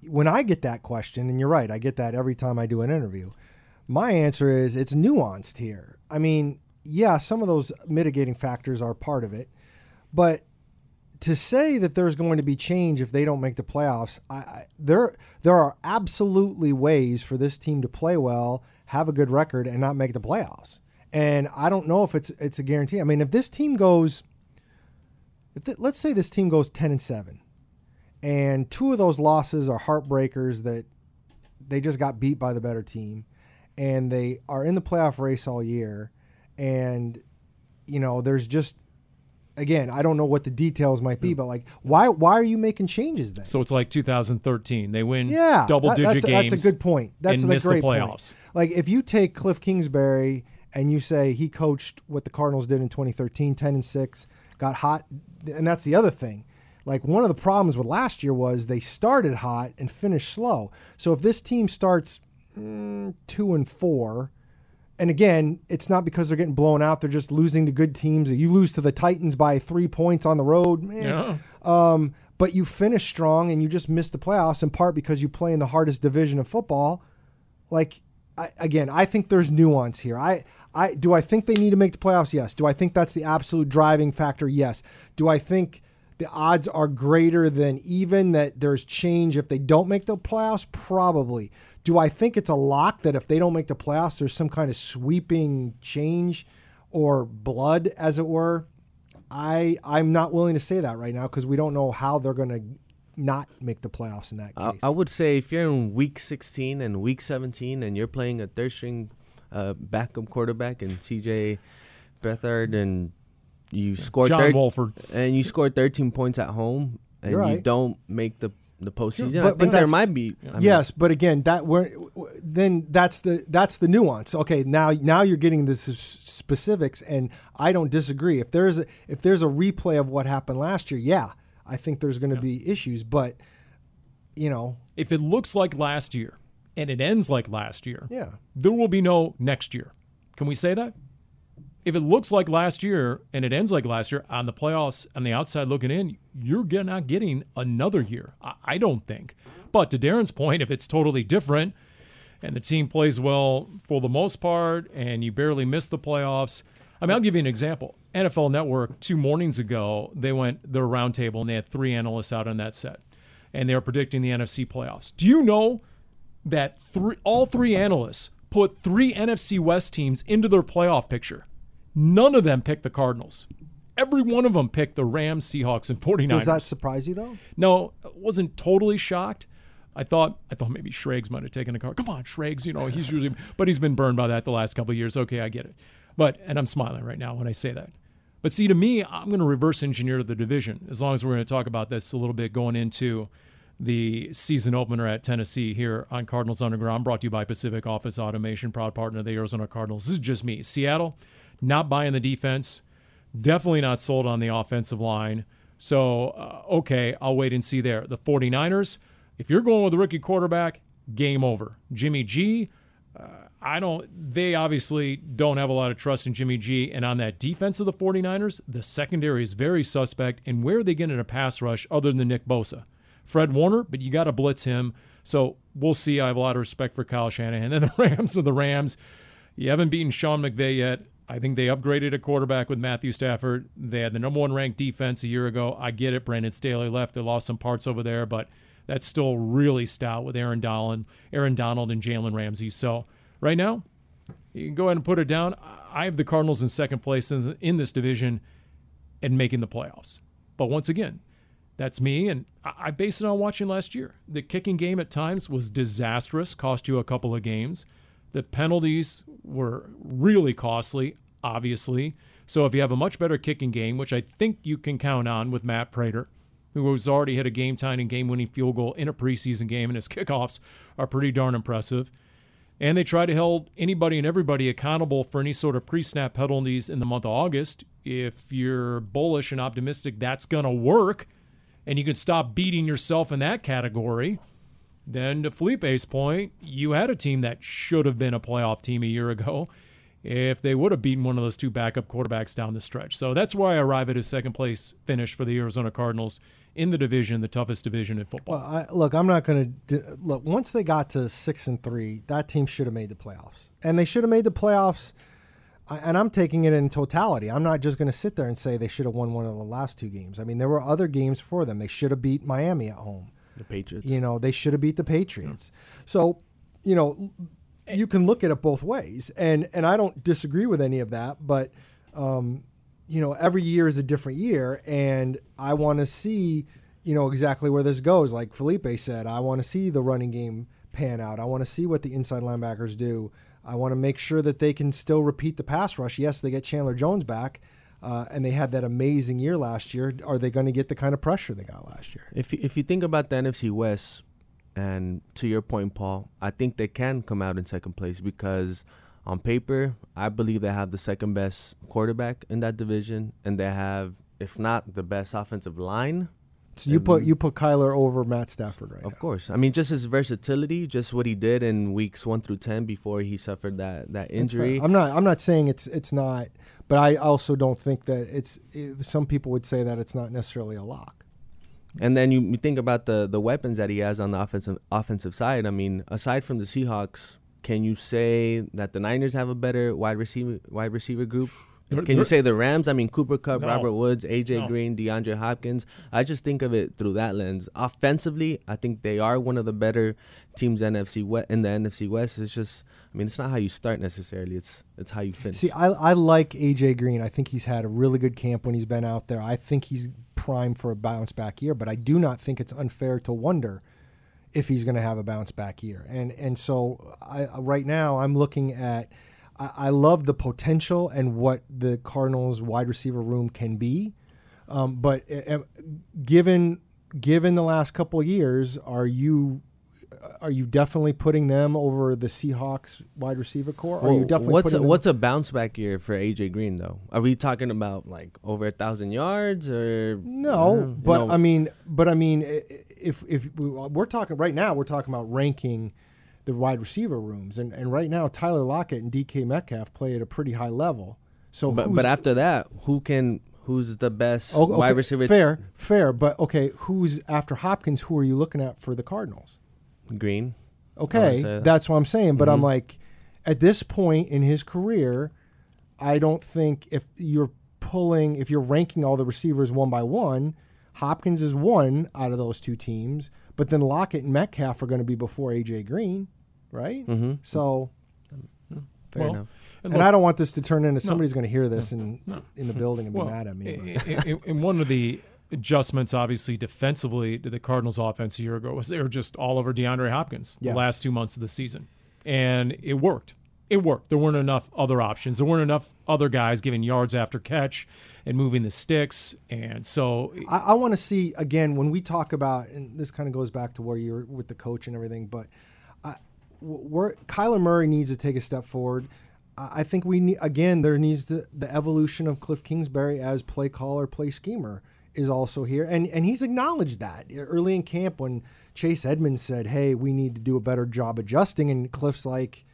[0.08, 2.80] when I get that question, and you're right, I get that every time I do
[2.80, 3.32] an interview.
[3.88, 5.98] My answer is it's nuanced here.
[6.10, 9.48] I mean, yeah, some of those mitigating factors are part of it,
[10.12, 10.42] but
[11.20, 14.34] to say that there's going to be change if they don't make the playoffs, I,
[14.34, 19.30] I, there there are absolutely ways for this team to play well, have a good
[19.30, 20.80] record, and not make the playoffs.
[21.12, 23.00] And I don't know if it's it's a guarantee.
[23.00, 24.24] I mean, if this team goes,
[25.54, 27.40] if the, let's say this team goes ten and seven,
[28.20, 30.86] and two of those losses are heartbreakers that
[31.64, 33.26] they just got beat by the better team,
[33.76, 36.10] and they are in the playoff race all year,
[36.58, 37.22] and
[37.86, 38.76] you know there's just
[39.56, 42.58] again, I don't know what the details might be, but like, why why are you
[42.58, 43.44] making changes then?
[43.44, 44.92] So it's like 2013.
[44.92, 46.50] They win yeah, double that- digit that's, a- games.
[46.50, 47.12] That's a good point.
[47.20, 48.08] That's and a miss great the playoffs.
[48.08, 48.34] point.
[48.54, 52.80] Like if you take Cliff Kingsbury and you say he coached what the Cardinals did
[52.80, 54.26] in 2013, 10 and six,
[54.58, 55.04] got hot,
[55.46, 56.44] and that's the other thing.
[56.84, 60.72] Like one of the problems with last year was they started hot and finished slow.
[60.96, 62.20] So if this team starts
[62.58, 64.30] mm, two and four,
[64.98, 68.30] and again, it's not because they're getting blown out; they're just losing to good teams.
[68.30, 71.02] You lose to the Titans by three points on the road, man.
[71.02, 71.36] Yeah.
[71.62, 75.28] Um, but you finish strong and you just miss the playoffs in part because you
[75.28, 77.04] play in the hardest division of football.
[77.70, 78.00] Like
[78.36, 80.18] I, again, I think there's nuance here.
[80.18, 82.32] I, I do I think they need to make the playoffs?
[82.32, 82.54] Yes.
[82.54, 84.48] Do I think that's the absolute driving factor?
[84.48, 84.82] Yes.
[85.14, 85.82] Do I think
[86.18, 90.66] the odds are greater than even that there's change if they don't make the playoffs?
[90.72, 91.52] Probably.
[91.84, 94.48] Do I think it's a lock that if they don't make the playoffs, there's some
[94.48, 96.46] kind of sweeping change
[96.90, 98.66] or blood, as it were?
[99.30, 102.34] I I'm not willing to say that right now because we don't know how they're
[102.34, 102.62] going to
[103.16, 104.78] not make the playoffs in that case.
[104.82, 108.46] I would say if you're in week 16 and week 17 and you're playing a
[108.46, 109.10] third string
[109.50, 111.58] uh, backup quarterback and CJ
[112.22, 113.12] Beathard and
[113.70, 114.92] you score John thir- Wolford.
[115.12, 118.50] and you score 13 points at home and You're you don't make the
[118.84, 120.36] the postseason, I but- but think there might be.
[120.48, 121.90] I mean, yes, but again, that we're
[122.42, 124.34] then that's the that's the nuance.
[124.34, 128.40] Okay, now now you're getting the specifics, and I don't disagree.
[128.40, 131.30] If there's a, if there's a replay of what happened last year, yeah,
[131.66, 133.04] I think there's going to be issues.
[133.04, 133.36] But
[134.34, 136.38] you know, If it looks like last year
[136.76, 139.92] and it ends like last year, yeah, there will be no next year.
[140.36, 140.94] Can we say that?
[141.84, 145.06] If it looks like last year and it ends like last year on the playoffs
[145.16, 148.34] on the outside looking in, you're not getting another year.
[148.62, 149.34] I, don't think.
[149.72, 151.74] But to Darren's point, if it's totally different
[152.40, 156.62] and the team plays well for the most part and you barely miss the playoffs,
[157.00, 157.96] I mean, I'll give you an example.
[158.14, 162.46] NFL Network two mornings ago, they went their roundtable and they had three analysts out
[162.46, 163.00] on that set,
[163.52, 165.12] and they were predicting the NFC playoffs.
[165.16, 165.80] Do you know
[166.44, 171.46] that three, all three analysts put three NFC West teams into their playoff picture.
[171.94, 173.46] None of them picked the Cardinals.
[173.96, 176.28] Every one of them picked the Rams, Seahawks, and 49ers.
[176.28, 177.36] does that surprise you though?
[177.56, 179.46] No, I wasn't totally shocked.
[179.94, 181.92] I thought I thought maybe Schrags might have taken a car.
[181.92, 184.74] Come on, Schrags, you know, he's usually but he's been burned by that the last
[184.74, 185.16] couple of years.
[185.16, 185.74] Okay, I get it.
[186.16, 187.90] But and I'm smiling right now when I say that.
[188.40, 191.34] But see to me, I'm going to reverse engineer the division as long as we're
[191.34, 193.28] going to talk about this a little bit going into
[193.78, 198.18] the season opener at Tennessee here on Cardinals Underground, brought to you by Pacific Office
[198.18, 200.06] Automation, proud partner of the Arizona Cardinals.
[200.06, 200.62] This is just me.
[200.62, 201.16] Seattle,
[201.62, 202.82] not buying the defense,
[203.38, 205.44] definitely not sold on the offensive line.
[205.78, 208.06] So, uh, okay, I'll wait and see there.
[208.06, 208.98] The 49ers,
[209.38, 210.80] if you're going with a rookie quarterback,
[211.14, 211.78] game over.
[211.92, 212.70] Jimmy G,
[213.18, 213.26] uh,
[213.60, 216.92] I don't, they obviously don't have a lot of trust in Jimmy G.
[216.92, 220.40] And on that defense of the 49ers, the secondary is very suspect.
[220.44, 222.84] And where are they getting a pass rush other than Nick Bosa?
[223.24, 224.94] Fred Warner, but you got to blitz him.
[225.24, 226.20] So we'll see.
[226.20, 227.72] I have a lot of respect for Kyle Shanahan.
[227.72, 228.96] And then the Rams are the Rams.
[229.56, 231.02] You haven't beaten Sean McVay yet.
[231.32, 233.70] I think they upgraded a quarterback with Matthew Stafford.
[233.74, 235.74] They had the number one ranked defense a year ago.
[235.80, 236.26] I get it.
[236.26, 237.14] Brandon Staley left.
[237.14, 238.50] They lost some parts over there, but
[238.86, 242.68] that's still really stout with Aaron Donald, Aaron Donald and Jalen Ramsey.
[242.68, 243.06] So
[243.40, 243.82] right now,
[244.52, 245.54] you can go ahead and put it down.
[245.90, 248.42] I have the Cardinals in second place in, in this division
[249.22, 250.20] and making the playoffs.
[250.58, 251.20] But once again,
[251.78, 254.16] that's me, and I I base it on watching last year.
[254.28, 257.86] The kicking game at times was disastrous, cost you a couple of games.
[258.32, 262.16] The penalties were really costly, obviously.
[262.46, 265.28] So if you have a much better kicking game, which I think you can count
[265.28, 266.28] on with Matt Prater,
[266.74, 269.66] who has already hit a game tying and game winning field goal in a preseason
[269.66, 270.58] game, and his kickoffs
[270.98, 272.10] are pretty darn impressive.
[272.80, 276.34] And they try to hold anybody and everybody accountable for any sort of pre snap
[276.34, 277.84] penalties in the month of August.
[278.04, 281.28] If you're bullish and optimistic that's going to work,
[281.86, 284.38] and you can stop beating yourself in that category,
[285.06, 289.02] then to Felipe's point, you had a team that should have been a playoff team
[289.02, 289.68] a year ago
[290.22, 293.16] if they would have beaten one of those two backup quarterbacks down the stretch.
[293.16, 296.40] So that's why I arrive at a second place finish for the Arizona Cardinals
[296.74, 298.56] in the division, the toughest division in football.
[298.58, 300.44] Well, I, look, I'm not going to look.
[300.44, 303.98] Once they got to six and three, that team should have made the playoffs, and
[303.98, 305.12] they should have made the playoffs.
[305.90, 307.50] And I'm taking it in totality.
[307.50, 309.56] I'm not just going to sit there and say they should have won one of
[309.56, 310.38] the last two games.
[310.38, 311.80] I mean, there were other games for them.
[311.80, 313.32] They should have beat Miami at home.
[313.56, 314.06] The Patriots.
[314.06, 315.72] You know, they should have beat the Patriots.
[316.06, 316.38] So,
[316.84, 317.32] you know,
[317.92, 321.10] you can look at it both ways, and and I don't disagree with any of
[321.10, 321.38] that.
[321.46, 321.70] But,
[322.14, 322.64] um,
[323.06, 326.66] you know, every year is a different year, and I want to see,
[327.02, 328.32] you know, exactly where this goes.
[328.32, 331.40] Like Felipe said, I want to see the running game pan out.
[331.40, 333.32] I want to see what the inside linebackers do.
[333.64, 336.18] I want to make sure that they can still repeat the pass rush.
[336.18, 337.60] Yes, they get Chandler Jones back.
[338.02, 340.12] Uh, and they had that amazing year last year.
[340.24, 342.24] Are they going to get the kind of pressure they got last year?
[342.34, 344.24] If if you think about the NFC West,
[344.74, 348.84] and to your point, Paul, I think they can come out in second place because
[349.26, 353.70] on paper, I believe they have the second best quarterback in that division, and they
[353.70, 356.28] have, if not the best offensive line.
[356.76, 359.18] So you put you put Kyler over Matt Stafford right Of now.
[359.18, 362.86] course, I mean just his versatility, just what he did in weeks one through ten
[362.86, 364.80] before he suffered that that injury.
[364.82, 366.46] I'm not I'm not saying it's it's not,
[366.88, 368.58] but I also don't think that it's.
[368.72, 371.21] It, some people would say that it's not necessarily a lock.
[372.00, 374.78] And then you, you think about the the weapons that he has on the offensive
[374.90, 375.66] offensive side.
[375.66, 379.94] I mean, aside from the Seahawks, can you say that the Niners have a better
[379.94, 381.50] wide receiver wide receiver group?
[381.90, 382.88] They're- Can you say the Rams?
[382.88, 383.66] I mean, Cooper Kupp, No.
[383.66, 384.66] Robert Woods, AJ No.
[384.68, 385.84] Green, DeAndre Hopkins.
[386.10, 387.68] I just think of it through that lens.
[387.74, 390.16] Offensively, I think they are one of the better
[390.56, 392.38] teams NFC West, in the NFC West.
[392.38, 394.56] It's just, I mean, it's not how you start necessarily.
[394.56, 395.58] It's it's how you finish.
[395.58, 397.20] See, I, I like AJ Green.
[397.20, 399.42] I think he's had a really good camp when he's been out there.
[399.42, 400.08] I think he's
[400.42, 403.80] primed for a bounce back year, but I do not think it's unfair to wonder
[404.52, 406.04] if he's going to have a bounce back year.
[406.08, 409.12] And and so I, right now I'm looking at
[409.60, 414.14] I, I love the potential and what the Cardinals wide receiver room can be,
[414.68, 415.60] um, but uh,
[416.24, 416.80] given
[417.20, 419.62] given the last couple of years, are you
[420.40, 424.00] are you definitely putting them over the Seahawks wide receiver core?
[424.00, 427.00] Are you definitely what's a, what's a bounce back year for AJ Green though?
[427.10, 431.30] Are we talking about like over a thousand yards or No, uh, you but know,
[431.32, 435.32] I mean, but I mean, if if we, we're talking right now, we're talking about
[435.32, 435.92] ranking
[436.44, 440.22] the wide receiver rooms, and and right now Tyler Lockett and DK Metcalf play at
[440.22, 441.18] a pretty high level.
[441.50, 445.26] So, But but after that, who can who's the best okay, wide receiver?
[445.26, 448.02] Fair, fair, but okay, who's after Hopkins?
[448.02, 449.58] Who are you looking at for the Cardinals?
[450.18, 450.54] Green.
[450.98, 451.64] Okay, that.
[451.64, 452.36] that's what I'm saying.
[452.36, 452.64] But I'm Mhm.
[452.64, 452.98] like,
[453.46, 455.32] at this point in his career,
[455.98, 460.54] I don't think if you're pulling, if you're ranking all the receivers one by one,
[460.94, 463.30] Hopkins is one out of those two teams.
[463.56, 466.28] But then Lockett and Metcalf are going to be before AJ Green,
[466.70, 467.06] right?
[467.06, 467.32] Mm-hmm.
[467.42, 467.90] So,
[469.12, 469.46] Fair Well, enough.
[469.84, 472.20] and, look, I don't want this to turn into somebody's going to hear this in
[472.26, 472.40] no.
[472.56, 473.74] in the building and be mad at me.
[473.74, 475.20] In, but- i- i- one of the
[475.52, 479.58] adjustments, obviously, defensively to the Cardinals' offense a year ago was they were just all
[479.58, 480.72] over DeAndre Hopkins Yes.
[480.72, 481.88] the last two months of the season,
[482.24, 483.34] and it worked.
[483.70, 484.10] It worked.
[484.10, 485.38] There weren't enough other options.
[485.38, 487.88] There weren't enough other guys giving yards after catch
[488.26, 492.32] and moving the sticks, and so I, I want to see again when we talk
[492.32, 495.26] about, and this kind of goes back to where you're with the coach and everything,
[495.26, 495.46] but
[496.04, 496.16] uh, I,
[496.60, 499.08] we're, Kyler Murray needs to take a step forward.
[499.56, 503.42] I I think we need again there needs to the evolution of Cliff Kingsbury as
[503.42, 504.82] play caller, play schemer
[505.14, 508.42] is also here, and and he's acknowledged that early in camp when
[508.74, 512.64] Chase Edmonds said, "Hey, we need to do a better job adjusting," and Cliff's like,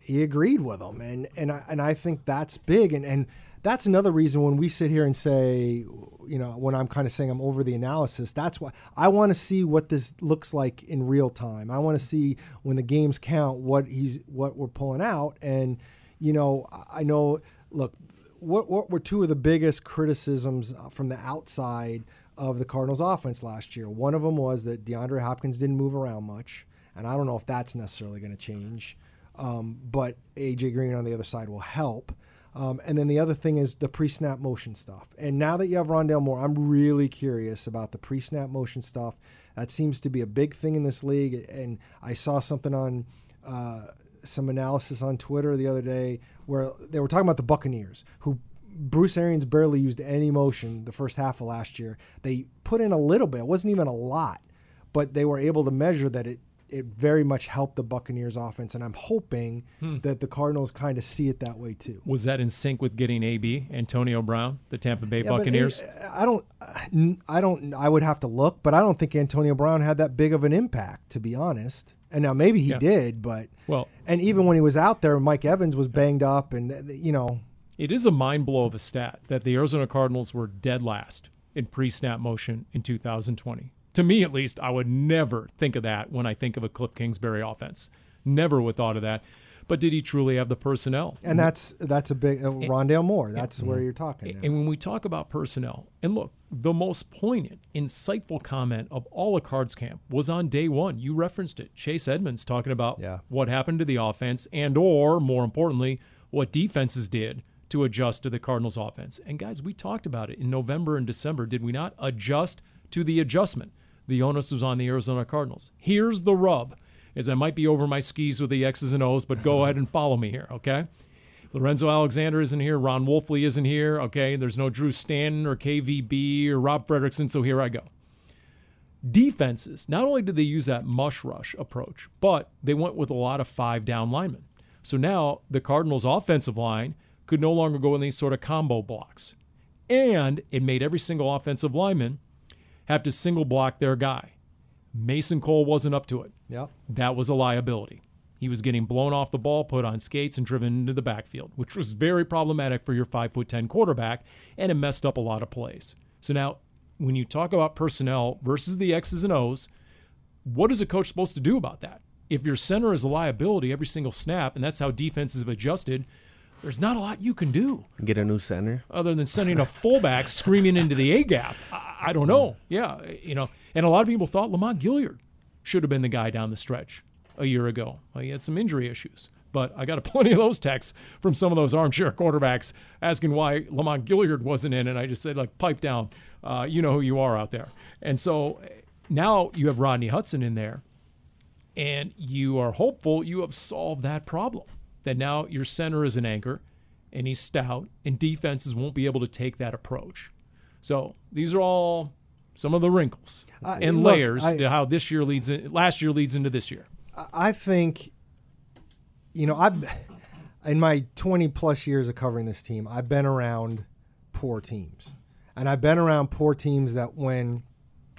[0.00, 3.26] he agreed with him, and and I, and I think that's big, and and
[3.62, 5.84] that's another reason when we sit here and say,
[6.26, 9.30] you know, when I'm kind of saying I'm over the analysis, that's why I want
[9.30, 11.70] to see what this looks like in real time.
[11.70, 15.76] I want to see when the games count what he's what we're pulling out, and
[16.18, 17.40] you know, I know.
[17.72, 17.94] Look,
[18.40, 22.04] what what were two of the biggest criticisms from the outside
[22.36, 23.88] of the Cardinals' offense last year?
[23.88, 27.36] One of them was that DeAndre Hopkins didn't move around much, and I don't know
[27.36, 28.96] if that's necessarily going to change.
[29.36, 32.12] Um, but AJ Green on the other side will help.
[32.54, 35.14] Um, and then the other thing is the pre-snap motion stuff.
[35.16, 39.20] And now that you have Rondale Moore, I'm really curious about the pre-snap motion stuff.
[39.56, 41.46] That seems to be a big thing in this league.
[41.48, 43.06] And I saw something on
[43.46, 43.86] uh,
[44.22, 48.38] some analysis on Twitter the other day where they were talking about the Buccaneers, who
[48.74, 51.98] Bruce Arians barely used any motion the first half of last year.
[52.22, 54.40] They put in a little bit; it wasn't even a lot,
[54.92, 58.74] but they were able to measure that it it very much helped the Buccaneers offense,
[58.74, 59.98] and I'm hoping hmm.
[59.98, 62.00] that the Cardinals kind of see it that way too.
[62.04, 65.80] was that in sync with getting AB Antonio Brown, the Tampa Bay Yeah, Buccaneers?
[65.80, 68.98] it- uh, I don't, uh, I don't, I would have to look, but I don't
[68.98, 71.94] think Antonio Brown had that big of an impact, to be honest.
[72.12, 72.78] And now maybe he Yeah.
[72.78, 76.52] did, but well, and even when he was out there, Mike Evans was banged up,
[76.52, 77.40] and you know,
[77.78, 81.30] It is a mind blow of a stat that the Arizona Cardinals were dead last
[81.54, 83.72] in pre snap motion in 2020.
[83.94, 86.68] To me, at least, I would never think of that when I think of a
[86.68, 87.90] Cliff Kingsbury offense.
[88.24, 89.22] Never would thought of that.
[89.70, 91.16] But did he truly have the personnel?
[91.22, 93.32] and that's that's a big uh, Rondale Moore.
[93.32, 94.34] That's where you're talking.
[94.34, 94.40] now.
[94.42, 99.36] And when we talk about personnel, and look, the most poignant, insightful comment of all
[99.36, 100.98] of Cards Camp was on day one.
[100.98, 101.72] You referenced it.
[101.74, 103.20] Chase Edmonds talking about Yeah.
[103.28, 108.30] what happened to the offense and or more importantly, what defenses did to adjust to
[108.30, 109.20] the Cardinals offense.
[109.24, 111.46] And guys, we talked about it in November and December.
[111.46, 113.70] Did we not adjust to the adjustment?
[114.08, 115.70] The onus was on the Arizona Cardinals.
[115.76, 116.74] Here's the rub.
[117.14, 119.64] Is I might be over my skis with the X's and O's, but go uh-huh.
[119.64, 120.86] ahead and follow me here, okay?
[121.52, 122.78] Lorenzo Alexander isn't here.
[122.78, 124.00] Ron Wolfley isn't here.
[124.00, 124.36] Okay.
[124.36, 127.30] There's no Drew Stanton or KVB or Rob Fredrickson.
[127.30, 127.82] So here I go.
[129.08, 133.14] Defenses, not only did they use that mush rush approach, but they went with a
[133.14, 134.44] lot of five down linemen.
[134.82, 136.94] So now the Cardinals' offensive line
[137.26, 139.36] could no longer go in these sort of combo blocks.
[139.88, 142.18] And it made every single offensive lineman
[142.86, 144.32] have to single block their guy.
[144.92, 146.70] Mason Cole wasn't up to it yep.
[146.88, 148.02] that was a liability.
[148.38, 151.52] He was getting blown off the ball, put on skates, and driven into the backfield,
[151.56, 154.24] which was very problematic for your five foot ten quarterback,
[154.56, 155.94] and it messed up a lot of plays.
[156.20, 156.56] So now,
[156.98, 159.68] when you talk about personnel versus the X's and O's,
[160.44, 162.00] what is a coach supposed to do about that?
[162.30, 166.06] if your center is a liability every single snap, and that's how defenses have adjusted,
[166.62, 168.84] there's not a lot you can do Get a new center.
[168.90, 171.56] other than sending a fullback screaming into the A gap.
[172.00, 172.56] I, don't know.
[172.68, 175.20] Yeah, you know, and a lot of people thought Lamont Gaillard
[175.62, 177.02] should have been the guy down the stretch
[177.36, 178.00] a year ago.
[178.14, 181.34] Well, he had some injury issues, but I got a plenty of those texts from
[181.34, 182.72] some of those armchair quarterbacks
[183.02, 186.10] asking why Lamont Gaillard wasn't in, and I just said like, pipe down.
[186.42, 187.68] Uh, you know who you are out there.
[188.00, 188.60] And so
[189.10, 190.82] now you have Rodney Hudson in there,
[191.76, 194.64] and you are hopeful you have solved that problem.
[195.04, 196.60] That now your center is an anchor,
[197.12, 200.30] and he's stout, and defenses won't be able to take that approach.
[200.80, 202.12] So these are all
[202.54, 205.72] some of the wrinkles Uh, and look, layers I- to how this year leads in,
[205.72, 206.86] last year leads into this year.
[207.32, 208.12] I think,
[209.32, 209.84] you know, I've
[210.64, 213.84] in my 20 plus years of covering this team, I've been around
[214.32, 215.12] poor teams,
[215.56, 217.62] and I've been around poor teams that when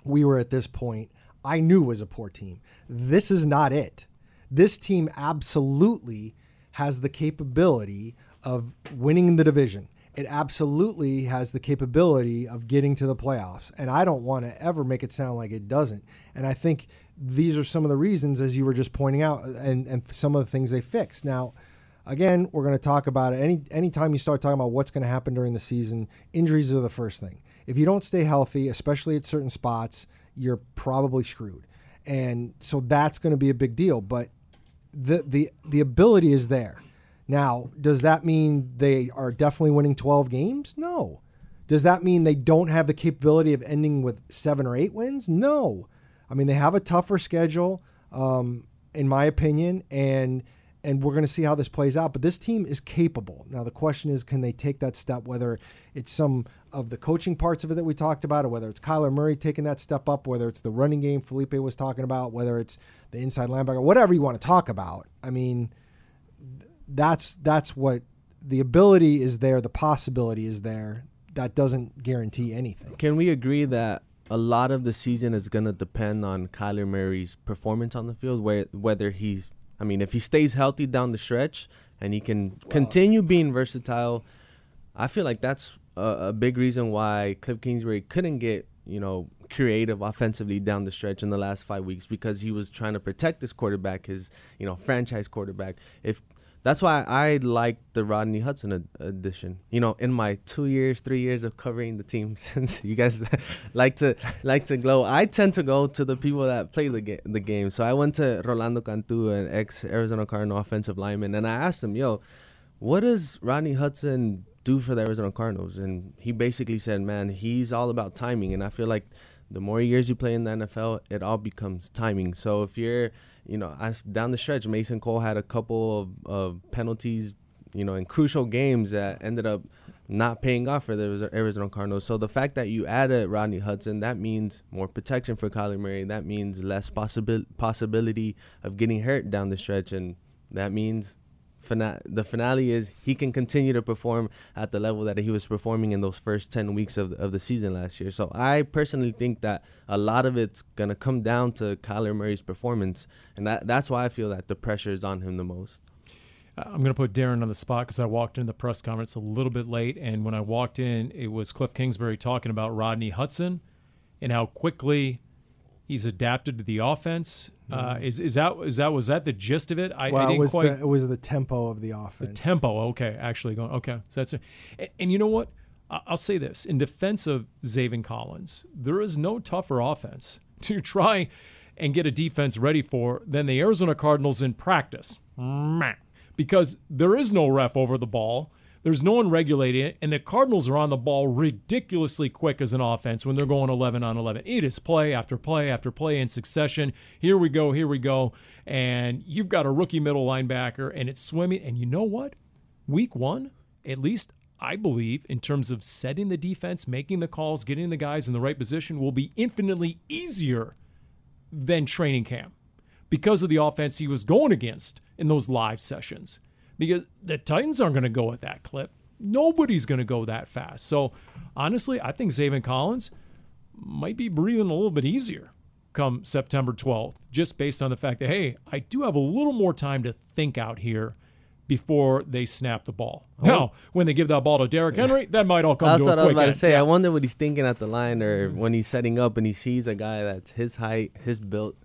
[0.04, 1.12] we were at this point,
[1.46, 2.60] I knew was a poor team.
[2.90, 4.08] This is not it.
[4.50, 6.36] This team absolutely
[6.72, 9.88] has the capability of winning the division.
[10.16, 13.72] It absolutely has the capability of getting to the playoffs.
[13.78, 16.04] And I don't want to ever make it sound like it doesn't.
[16.36, 16.88] And I think
[17.18, 20.36] these are some of the reasons, as you were just pointing out, and, and some
[20.36, 21.24] of the things they fixed.
[21.24, 21.54] Now,
[22.06, 23.38] again, we're going to talk about it.
[23.38, 26.82] Any anytime you start talking about what's going to happen during the season, injuries are
[26.82, 27.42] the first thing.
[27.66, 31.68] If you don't stay healthy, especially at certain spots, you're probably screwed.
[32.06, 34.02] And so that's going to be a big deal.
[34.02, 34.30] But
[34.94, 36.82] the the the ability is there.
[37.32, 40.74] Now, does that mean they are definitely winning 12 games?
[40.76, 41.22] No.
[41.66, 45.30] Does that mean they don't have the capability of ending with seven or eight wins?
[45.30, 45.88] No.
[46.30, 50.44] I mean, they have a tougher schedule, um, in my opinion, and
[50.84, 52.12] and we're going to see how this plays out.
[52.12, 53.46] But this team is capable.
[53.50, 55.26] Now, the question is, can they take that step?
[55.26, 55.58] Whether
[55.94, 58.80] it's some of the coaching parts of it that we talked about, or whether it's
[58.82, 62.34] Kyler Murray taking that step up, whether it's the running game Felipe was talking about,
[62.34, 62.78] whether it's
[63.12, 65.08] the inside linebacker, whatever you want to talk about.
[65.24, 65.72] I mean,
[66.96, 68.04] that's that's what
[68.42, 71.06] the ability is there, the possibility is there.
[71.34, 72.96] That doesn't guarantee anything.
[72.98, 76.88] Can we agree that a lot of the season is going to depend on Kyler
[76.88, 81.10] Murray's performance on the field, where whether he's, I mean, if he stays healthy down
[81.10, 81.70] the stretch
[82.00, 84.24] and he can continue being versatile,
[84.96, 89.30] I feel like that's a, a big reason why Cliff Kingsbury couldn't get, you know,
[89.50, 93.00] creative offensively down the stretch in the last five weeks because he was trying to
[93.00, 95.76] protect his quarterback, his, you know, franchise quarterback.
[96.04, 96.24] If
[96.64, 99.60] that's why I like the Rodney Hudson addition.
[99.72, 103.24] You know, in my two years, three years of covering the team, since you guys
[103.74, 107.02] like to like to glow, I tend to go to the people that play the
[107.02, 107.70] ga- the game.
[107.72, 111.84] So I went to Rolando Cantu, an ex Arizona Cardinal offensive lineman, and I asked
[111.84, 112.22] him, "Yo,
[112.80, 117.74] what does Rodney Hudson do for the Arizona Cardinals?" And he basically said, "Man, he's
[117.74, 119.10] all about timing." And I feel like
[119.50, 122.34] the more years you play in the NFL, it all becomes timing.
[122.36, 123.12] So if you're
[123.46, 123.76] you know,
[124.12, 127.34] down the stretch, Mason Cole had a couple of, of penalties,
[127.74, 129.62] you know, in crucial games that ended up
[130.08, 132.04] not paying off for the Arizona Cardinals.
[132.04, 136.04] So the fact that you added Rodney Hudson, that means more protection for Kyler Murray.
[136.04, 140.18] That means less possibil- possibility of getting hurt down the stretch, and
[140.52, 141.16] that means
[141.62, 145.46] fina- the finale is he can continue to perform at the level that he was
[145.46, 148.12] performing in those first 10 weeks of of the season last year.
[148.12, 152.16] So I personally think that a lot of it's going to come down to Kyler
[152.16, 153.08] Murray's performance.
[153.36, 155.80] And that, that's why I feel that the pressure is on him the most.
[156.58, 158.82] Uh, I'm going to put Darren on the spot because I walked in the press
[158.82, 162.50] conference a little bit late, and when I walked in, it was Cliff Kingsbury talking
[162.50, 163.62] about Rodney Hudson
[164.22, 165.22] and how quickly
[165.88, 167.52] he's adapted to the offense.
[167.72, 169.92] Uh, is is that is that was that the gist of it?
[169.96, 172.18] I, I well, it didn't was quite the it was the tempo of the offense.
[172.20, 172.80] the tempo.
[172.90, 174.02] Okay, actually going okay.
[174.10, 174.42] So that's and,
[175.00, 175.50] and you know what?
[175.90, 180.82] I- I'll say this in defense of Zaven Collins, there is no tougher offense to
[180.82, 181.28] try
[181.78, 185.20] and get a defense ready for than the Arizona Cardinals in practice.
[186.36, 188.52] Because there is no ref over the ball.
[188.84, 192.74] There's no one regulating it, and the Cardinals are on the ball ridiculously quick as
[192.74, 194.42] an offense when they're going 11 on 11.
[194.44, 196.92] It is play after play after play in succession.
[197.20, 198.34] Here we go, here we go.
[198.66, 201.62] And you've got a rookie middle linebacker, and it's swimming.
[201.62, 202.36] And you know what?
[202.88, 203.52] Week one,
[203.86, 207.98] at least I believe, in terms of setting the defense, making the calls, getting the
[207.98, 210.76] guys in the right position, will be infinitely easier
[211.52, 212.54] than training camp
[213.12, 216.40] because of the offense he was going against in those live sessions.
[216.82, 218.90] Because the Titans aren't going to go at that clip.
[219.20, 220.88] Nobody's going to go that fast.
[220.88, 221.12] So
[221.56, 223.12] honestly, I think Zaven Collins
[223.76, 225.52] might be breathing a little bit easier
[225.94, 229.54] come September 12th, just based on the fact that, hey, I do have a little
[229.54, 231.16] more time to think out here
[231.68, 233.28] before they snap the ball.
[233.42, 233.46] Oh.
[233.48, 236.08] Now, when they give that ball to Derrick Henry, that might all come That's to
[236.08, 236.56] a what I was quick about to end.
[236.58, 236.72] say.
[236.72, 236.80] Yeah.
[236.80, 239.54] I wonder what he's thinking at the line, or when he's setting up and he
[239.54, 241.76] sees a guy that's his height, his built,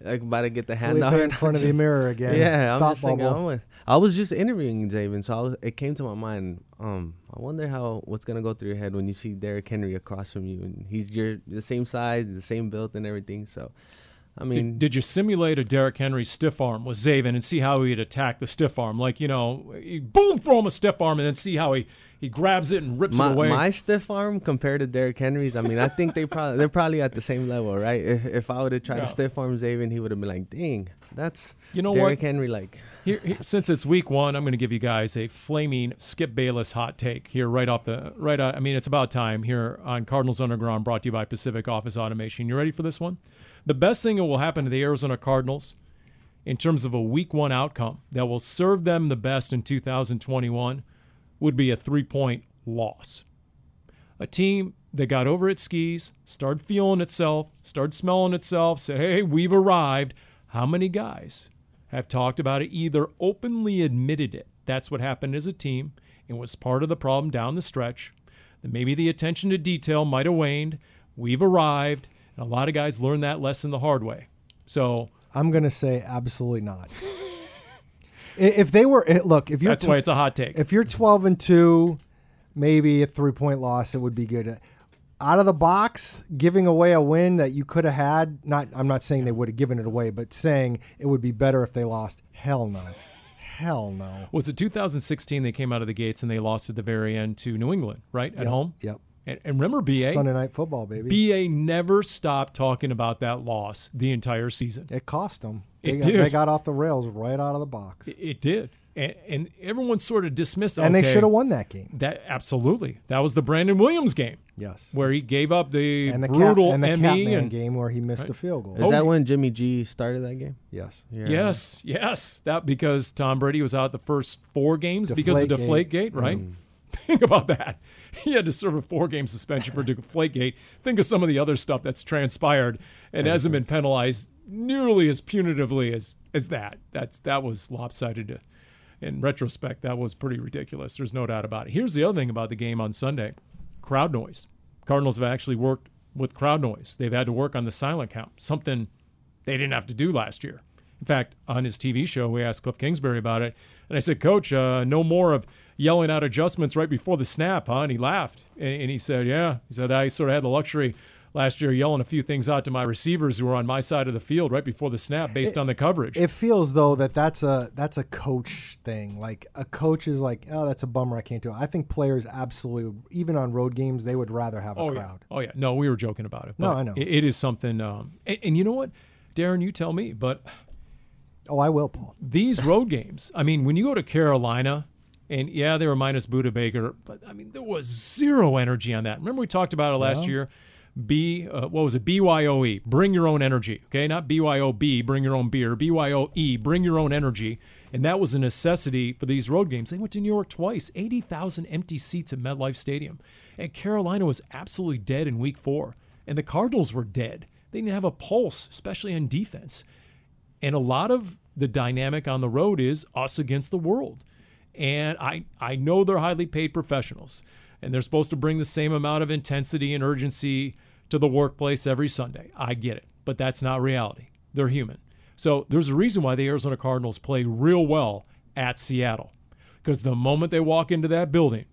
[0.00, 2.36] like about to get the hand Felipe out in front of the mirror again.
[2.36, 3.24] Yeah, I'm Thought just thinking.
[3.24, 3.38] bubble.
[3.38, 6.64] I'm with- I was just interviewing Zaven, so I was, it came to my mind.
[6.80, 9.94] Um, I wonder how what's gonna go through your head when you see Derrick Henry
[9.94, 13.46] across from you, and he's your the same size, the same build, and everything.
[13.46, 13.70] So,
[14.36, 17.60] I mean, Did, did you simulate a Derrick Henry stiff arm with Zaven and see
[17.60, 18.98] how he'd attack the stiff arm?
[18.98, 19.72] Like, you know,
[20.02, 21.86] boom, throw him a stiff arm and then see how he,
[22.20, 23.48] he grabs it and rips my, it away.
[23.50, 27.02] my stiff arm compared to Derrick Henry's, I mean, I think they probably they're probably
[27.02, 28.04] at the same level, right?
[28.04, 30.50] If, if I would have tried to stiff arm Zaven, he would have been like,
[30.50, 32.26] "Dang, that's You know Derrick what?
[32.26, 35.28] Henry." Like, Here, here- since it's week one, I'm going to give you guys a
[35.28, 38.40] flaming Skip Bayless hot take here, right off the right.
[38.40, 41.68] Out, I mean, it's about time here on Cardinals Underground, brought to you by Pacific
[41.68, 42.48] Office Automation.
[42.48, 43.18] You ready for this one?
[43.64, 45.76] The best thing that will happen to the Arizona Cardinals
[46.44, 50.82] in terms of a week one outcome that will serve them the best in 2021
[51.38, 53.24] would be a three point loss.
[54.18, 59.22] A team that got over its skis, started feeling itself, started smelling itself, said, hey,
[59.22, 60.12] we've arrived.
[60.48, 61.50] How many guys
[61.96, 64.46] have talked about it, either openly admitted it?
[64.66, 65.92] That's what happened as a team
[66.28, 68.12] and was part of the problem down the stretch.
[68.62, 70.78] That maybe the attention to detail might have waned.
[71.16, 72.08] We've arrived.
[72.36, 74.28] And a lot of guys learned that lesson the hard way.
[74.66, 76.90] So I'm gonna say absolutely not.
[78.36, 80.58] If they were eh, look, if you're that's why it's a hot take.
[80.58, 81.96] if you're 12 and two,
[82.54, 84.58] maybe a three point loss, it would be good.
[85.20, 88.38] Out of the box, giving away a win that you could have had.
[88.44, 91.32] Not, I'm not saying they would have given it away, but saying it would be
[91.32, 92.22] better if they lost.
[92.32, 92.82] Hell no,
[93.38, 94.28] hell no.
[94.32, 97.16] Was it 2016 they came out of the gates and they lost at the very
[97.16, 98.32] end to New England, right?
[98.34, 98.74] At Yep, home?
[98.82, 99.00] Yep.
[99.28, 100.12] And, and remember, BA?
[100.12, 101.28] Sunday night football, baby.
[101.30, 104.86] BA never stopped talking about that loss the entire season.
[104.90, 105.64] it cost them.
[105.82, 106.20] It They got, did.
[106.20, 108.70] they got off the rails right out of the box, It, it did.
[108.96, 111.90] And, and everyone sort of dismissed and they should have won that game.
[111.92, 113.00] That absolutely.
[113.08, 114.88] That was the Brandon Williams game Yes.
[114.94, 117.74] where he gave up the, and the brutal cat, and the ME Catman and game
[117.74, 118.76] where he missed the field goal.
[118.76, 120.56] is Oh, that when Jimmy G started that game?
[120.70, 121.04] yes.
[121.12, 121.26] Yeah.
[121.28, 122.40] Yes, yes.
[122.44, 125.90] That because Tom Brady was out the first four games because of Deflategate.
[126.12, 126.38] Deflategate, right?
[126.38, 126.54] Mm.
[126.90, 127.78] Think about that.
[128.22, 130.54] He had to serve a four game suspension for Deflategate.
[130.82, 132.78] Think of some of the other stuff that's transpired
[133.12, 136.78] and hasn't been penalized nearly as punitively as as that.
[136.92, 138.40] That's that was lopsided.
[139.00, 140.96] In retrospect, that was pretty ridiculous.
[140.96, 141.72] There's no doubt about it.
[141.72, 143.34] Here's the other thing about the game on Sunday:
[143.82, 144.46] crowd noise.
[144.86, 146.96] Cardinals have actually worked with crowd noise.
[146.98, 148.88] They've had to work on the silent count, something
[149.44, 150.62] they didn't have to do last year.
[151.00, 153.54] In fact, on his TV show, we asked Cliff Kingsbury about it,
[153.88, 157.66] and I said, "Coach, uh, no more of yelling out adjustments right before the snap,
[157.66, 160.44] huh?" And he laughed, and, and he said, "Yeah." He said, "I sort of had
[160.44, 160.94] the luxury
[161.36, 164.08] last year yelling a few things out to my receivers who were on my side
[164.08, 167.14] of the field right before the snap, based on the coverage." It feels though that
[167.14, 169.20] that's a that's a coach thing.
[169.20, 171.16] Like a coach is like, oh, that's a bummer.
[171.16, 171.56] I can't do it.
[171.56, 175.24] I think players absolutely, even on road games, they would rather have a oh crowd.
[175.30, 175.52] yeah, oh yeah.
[175.54, 176.56] No, we were joking about it.
[176.58, 176.94] No, I know.
[176.96, 177.80] It, it is something.
[177.80, 178.90] Um, and, and you know what,
[179.34, 180.42] Darren, you tell me, but
[181.48, 182.16] Oh, I will, Paul.
[182.20, 183.30] these road games.
[183.34, 184.86] I mean, when you go to Carolina,
[185.28, 189.04] and yeah, they were minus Budda Baker, but I mean, there was zero energy on
[189.04, 189.18] that.
[189.18, 190.48] Remember we talked about it last year.
[191.04, 192.04] B, uh, what was it?
[192.04, 193.82] BYOE, bring your own energy.
[193.86, 195.76] Okay, not BYOB, bring your own beer.
[195.76, 197.58] BYOE, bring your own energy.
[197.92, 199.90] And that was a necessity for these road games.
[199.90, 203.20] They went to New York twice, 80,000 empty seats at MetLife Stadium.
[203.58, 205.96] And Carolina was absolutely dead in week four.
[206.26, 207.46] And the Cardinals were dead.
[207.70, 209.84] They didn't have a pulse, especially on defense.
[210.62, 214.24] And a lot of the dynamic on the road is us against the world.
[214.74, 217.42] And I, I know they're highly paid professionals
[217.86, 220.76] and they're supposed to bring the same amount of intensity and urgency
[221.08, 222.50] to the workplace every Sunday.
[222.56, 224.26] I get it, but that's not reality.
[224.52, 224.98] They're human.
[225.36, 228.26] So there's a reason why the Arizona Cardinals play real well
[228.56, 229.32] at Seattle.
[229.76, 231.66] Because the moment they walk into that building,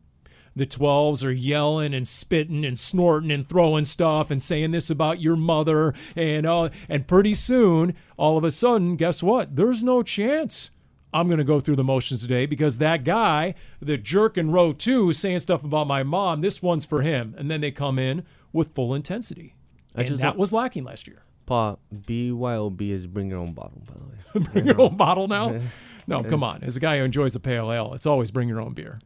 [0.55, 5.20] the 12s are yelling and spitting and snorting and throwing stuff and saying this about
[5.20, 10.03] your mother and uh, and pretty soon all of a sudden guess what there's no
[10.03, 10.70] chance
[11.14, 14.74] i'm going to go through the motions today because that guy the jerk in row
[14.74, 18.24] two saying stuff about my mom this one's for him and then they come in
[18.51, 19.55] with full intensity
[19.95, 23.82] and just that want- was lacking last year Paul, BYOB is bring your own bottle,
[23.86, 24.47] by the way.
[24.53, 25.59] bring your own bottle now
[26.07, 28.61] no come on as a guy who enjoys a pale ale it's always bring your
[28.61, 28.99] own beer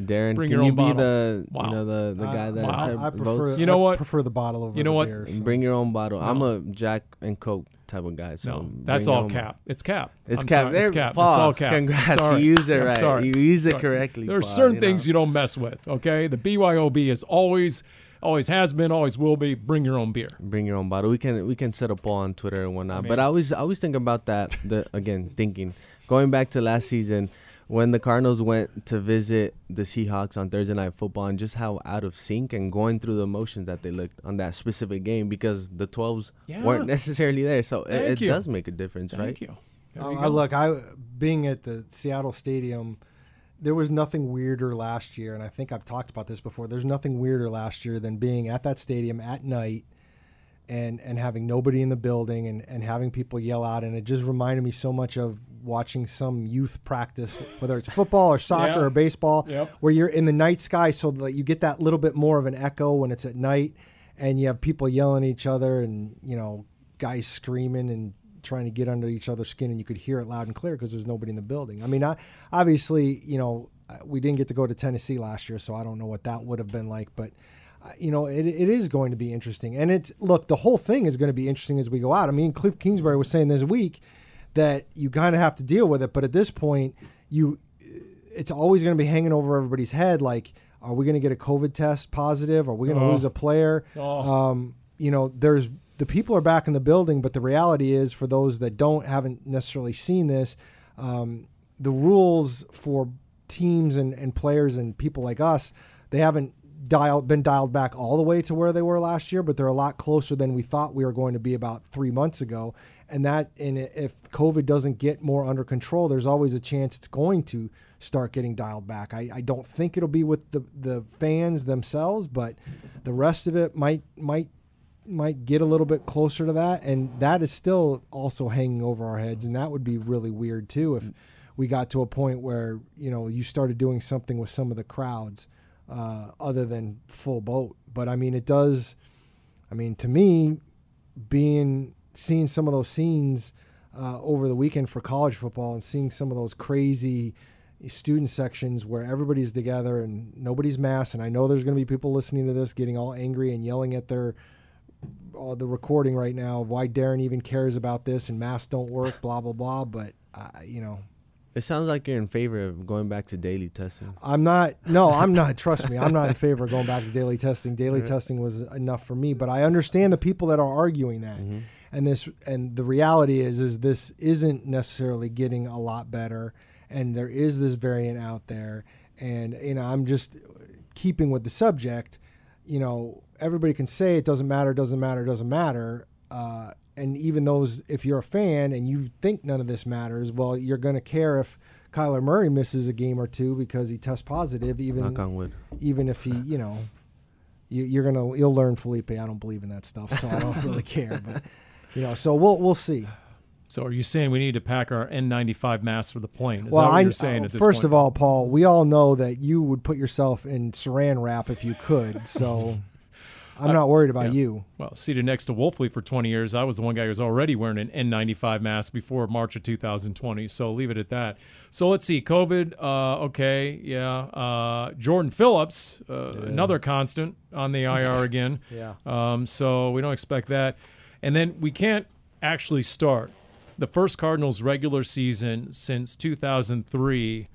[0.00, 0.96] Darren, Bring can your you own be bottle.
[0.96, 1.64] the Wow.
[1.66, 2.86] you know the the guy Uh, that wow.
[2.88, 3.24] said I prefer.
[3.46, 3.58] votes?
[3.60, 3.96] You know I what?
[3.98, 5.06] prefer the bottle over You know the what?
[5.06, 5.40] beer, so.
[5.40, 6.20] Bring your own bottle.
[6.20, 8.34] I'm a Jack and Coke type of guy.
[8.36, 9.60] So No, that's all cap.
[9.66, 10.12] It's cap.
[10.26, 10.66] It's I'm cap.
[10.72, 11.14] sorry, It's cap.
[11.14, 11.72] Paul, it's all cap.
[11.72, 12.14] congrats.
[12.14, 12.42] Sorry.
[12.44, 12.96] You used it I'm right.
[12.98, 13.26] sorry.
[13.26, 15.08] You used it correctly, There are Paul, certain you things know.
[15.08, 15.86] you don't mess with.
[15.86, 17.82] Okay, the BYOB is always,
[18.22, 19.54] always has been, always will be.
[19.54, 20.28] Bring your own beer.
[20.40, 21.10] Bring your own bottle.
[21.10, 22.98] We can we can set a poll on Twitter and whatnot.
[22.98, 24.56] I mean- but I always I always think about that.
[24.64, 25.74] The again thinking
[26.08, 27.30] going back to last season
[27.68, 31.80] when the Cardinals went to visit the Seahawks on Thursday Night Football and just how
[31.84, 35.28] out of sync and going through the motions that they looked on that specific game
[35.28, 36.62] because the 12s Yeah.
[36.64, 37.62] weren't necessarily there.
[37.62, 39.40] So it, it does make a difference, Thank right?
[39.40, 39.56] you.
[39.94, 40.78] There Uh, you I look, I
[41.18, 42.98] being at the Seattle Stadium,
[43.60, 46.66] there was nothing weirder last year, and I think I've talked about this before.
[46.68, 49.84] There's nothing weirder last year than being at that stadium at night
[50.68, 54.04] and and having nobody in the building and, and having people yell out and it
[54.04, 58.80] just reminded me so much of watching some youth practice whether it's football or soccer
[58.80, 58.86] Yeah.
[58.86, 59.70] or baseball Yep.
[59.80, 62.46] where you're in the night sky so that you get that little bit more of
[62.46, 63.74] an echo when it's at night
[64.18, 66.64] and you have people yelling at each other and you know
[66.98, 68.12] guys screaming and
[68.42, 70.74] trying to get under each other's skin and you could hear it loud and clear
[70.74, 72.16] because there's nobody in the building i mean I,
[72.52, 73.70] obviously you know
[74.04, 76.44] we didn't get to go to tennessee last year so i don't know what that
[76.44, 77.30] would have been like but
[77.84, 80.78] uh, you know it, it is going to be interesting and it's look the whole
[80.78, 83.28] thing is going to be interesting as we go out i mean cliff kingsbury was
[83.28, 84.00] saying this week
[84.54, 86.94] that you kind of have to deal with it but at this point
[87.28, 87.58] you
[88.36, 90.52] it's always going to be hanging over everybody's head like
[90.82, 93.12] are we going to get a covid test positive are we going to Oh.
[93.12, 94.20] lose a player Oh.
[94.20, 98.12] um, you know there's the people are back in the building but the reality is
[98.12, 100.56] for those that don't haven't necessarily seen this
[100.98, 101.46] um,
[101.80, 103.08] the rules for
[103.48, 105.72] teams and, and players and people like us
[106.10, 106.54] they haven't
[106.88, 109.66] dialed been dialed back all the way to where they were last year but they're
[109.66, 112.74] a lot closer than we thought we were going to be about three months ago
[113.14, 117.08] and that and if covid doesn't get more under control there's always a chance it's
[117.08, 117.70] going to
[118.04, 119.14] start getting dialed back.
[119.14, 122.54] I, I don't think it'll be with the, the fans themselves but
[123.02, 124.48] the rest of it might might
[125.06, 129.04] might get a little bit closer to that and that is still also hanging over
[129.04, 131.10] our heads and that would be really weird too if
[131.56, 134.76] we got to a point where you know you started doing something with some of
[134.76, 135.48] the crowds
[135.88, 137.76] uh, other than full boat.
[137.92, 138.96] But i mean it does
[139.70, 140.58] i mean to me
[141.28, 143.52] being seeing some of those scenes
[143.98, 147.34] uh, over the weekend for college football and seeing some of those crazy
[147.86, 151.84] student sections where everybody's together and nobody's masked and i know there's going to be
[151.84, 154.34] people listening to this getting all angry and yelling at their
[155.38, 159.20] uh, the recording right now why Darren even cares about this and masks don't work,
[159.20, 159.84] blah blah blah.
[159.84, 161.00] But uh, you know,
[161.54, 164.14] It sounds like you're in favor of going back to daily testing.
[164.22, 164.74] I'm not.
[164.86, 165.56] No, I'm not.
[165.58, 167.74] Trust me, I'm not in favor of going back to daily testing.
[167.74, 169.34] Daily testing was enough for me.
[169.34, 171.38] But I understand the people that are arguing that,
[171.94, 176.52] and this and the reality is, is this isn't necessarily getting a lot better,
[176.90, 178.84] and there is this variant out there,
[179.20, 180.36] and you know, I'm just
[180.94, 182.18] keeping with the subject.
[182.66, 186.06] You know, everybody can say it doesn't matter, doesn't matter, doesn't matter.
[186.30, 190.32] Uh, and even those, if you're a fan and you think none of this matters,
[190.32, 191.58] well, you're going to care if
[191.92, 195.52] Kyler Murray misses a game or two because he tests positive, even Knock on wood.
[195.80, 196.78] even if he, you know,
[197.68, 199.10] you, you're gonna you'll learn Felipe.
[199.10, 201.20] I don't believe in that stuff, so I don't really care.
[201.24, 201.42] But
[201.94, 203.06] you know, so we'll we'll see.
[203.68, 206.66] So are you saying we need to pack our N95 masks for the plane?
[206.66, 207.86] Is well, that what I you're saying at this first point?
[207.86, 211.64] of all, Paul, we all know that you would put yourself in Saran wrap if
[211.64, 212.28] you could.
[212.34, 212.78] So
[213.58, 214.64] I'm not worried about you.
[214.78, 217.20] Well, seated next to Wolfley for 20 years, I was the one guy who was
[217.20, 220.48] already wearing an N95 mask before March of 2020.
[220.48, 221.38] So leave it at that.
[221.70, 222.20] So let's see.
[222.20, 224.18] COVID, uh, okay, yeah.
[224.18, 228.60] Uh, Jordan Phillips, uh, another constant on the IR again.
[228.70, 228.94] Yeah.
[229.06, 230.76] Um, so we don't expect that.
[231.24, 232.06] And then we can't
[232.42, 233.30] actually start
[233.78, 237.48] the first Cardinals regular season since 2003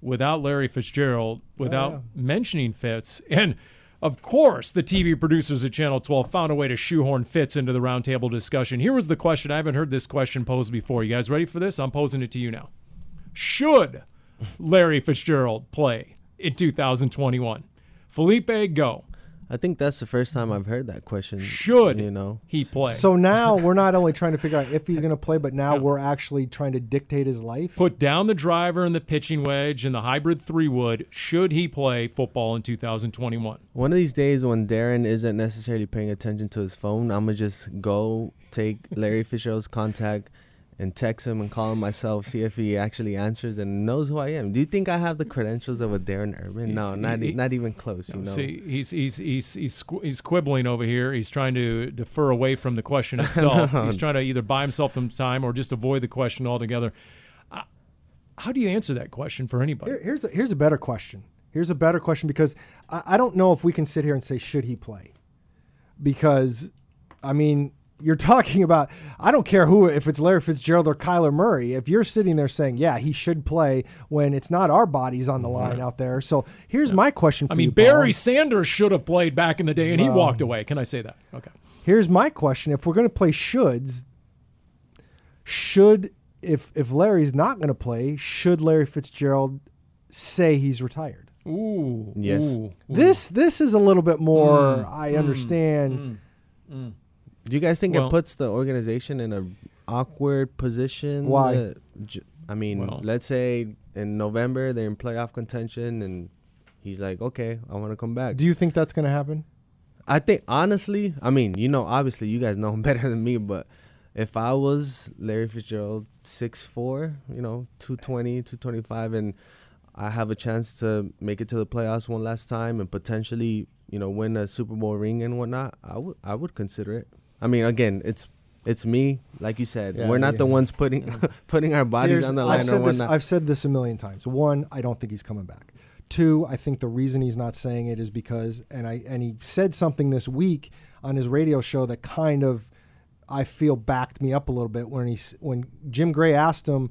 [0.00, 2.22] without Larry Fitzgerald, without oh, yeah.
[2.22, 3.20] mentioning Fitz.
[3.28, 3.56] And
[4.00, 7.74] of course, the TV producers at Channel 12 found a way to shoehorn Fitz into
[7.74, 8.80] the roundtable discussion.
[8.80, 9.50] Here was the question.
[9.50, 11.04] I haven't heard this question posed before.
[11.04, 11.78] You guys ready for this?
[11.78, 12.70] I'm posing it to you now.
[13.34, 14.02] Should
[14.58, 17.64] Larry Fitzgerald play in 2021?
[18.08, 19.04] Felipe, go.
[19.50, 20.56] I think that's the first time mm-hmm.
[20.56, 21.38] I've heard that question.
[21.38, 22.40] Should you know?
[22.46, 22.92] he play?
[22.92, 25.54] So now we're not only trying to figure out if he's going to play, but
[25.54, 27.76] now we're actually trying to dictate his life.
[27.76, 31.06] Put down the driver and the pitching wedge and the hybrid three wood.
[31.10, 33.58] Should he play football in 2021?
[33.72, 37.34] One of these days when Darren isn't necessarily paying attention to his phone, I'm gonna
[37.34, 40.30] just go take Larry Fitzgerald's contact
[40.78, 44.18] and text him and call him myself, see if he actually answers and knows who
[44.18, 44.52] I am.
[44.52, 46.74] Do you think I have the credentials of a Darren Urban?
[46.74, 48.08] No, He's- not he- not even close.
[48.08, 48.24] You know.
[48.30, 51.12] See, he's he's he's he's squ- he's quibbling over here.
[51.12, 53.70] He's trying to defer away from the question itself.
[53.84, 56.92] He's trying to either buy himself some time or just avoid the question altogether.
[57.52, 57.62] Uh,
[58.38, 59.92] how do you answer that question for anybody?
[59.92, 61.22] Here, here's a, here's a better question.
[61.52, 62.56] Here's a better question because
[62.90, 65.12] I, I don't know if we can sit here and say should he play,
[66.02, 66.72] because
[67.22, 71.32] I mean you're talking about I don't care who if it's Larry Fitzgerald or Kyler
[71.32, 71.74] Murray.
[71.74, 75.42] If you're sitting there saying yeah he should play when it's not our bodies on
[75.42, 76.20] the line out there.
[76.20, 77.56] So here's my question for you.
[77.56, 77.84] I mean, you, Paul.
[77.84, 80.64] Barry Sanders should have played back in the day, and he walked away.
[80.64, 81.16] Can I say that?
[81.32, 81.50] Okay.
[81.84, 84.04] Here's my question: If we're going to play shoulds,
[85.44, 86.10] should
[86.42, 89.60] if if Larry's not going to play, should Larry Fitzgerald
[90.10, 91.30] say he's retired?
[91.46, 92.12] Ooh.
[92.16, 92.44] Yes.
[92.44, 92.72] ooh, ooh.
[92.88, 94.58] This this is a little bit more.
[94.58, 96.18] Mm, I mm, understand.
[96.70, 96.92] mm.
[97.44, 99.46] Do you guys think Well- it puts the organization in a
[99.86, 101.26] awkward position?
[101.26, 101.54] Why?
[101.54, 106.28] that j- I mean, Well- let's say in November they're in playoff contention, and
[106.80, 109.44] he's like, "Okay, I want to come back." Do you think that's going to happen?
[110.06, 113.36] I think honestly, I mean, you know, obviously you guys know him better than me,
[113.38, 113.66] but
[114.14, 119.34] if I was Larry Fitzgerald, six four, you know, 220, 225, and
[119.94, 123.66] I have a chance to make it to the playoffs one last time and potentially,
[123.88, 127.08] you know, win a Super Bowl ring and whatnot, I would I would consider it.
[127.44, 128.26] I mean, again, it's
[128.64, 129.96] it's me, like you said.
[129.96, 131.14] Yeah, We're not the ones putting
[131.46, 132.98] putting our bodies on the I've line or said this.
[132.98, 133.10] whatnot.
[133.10, 134.26] I've said this a million times.
[134.26, 135.74] One, I don't think he's coming back.
[136.08, 139.36] Two, I think the reason he's not saying it is because, and I and he
[139.40, 140.70] said something this week
[141.02, 142.70] on his radio show that kind of,
[143.28, 146.90] I feel backed me up a little bit when he when Jim Gray asked him,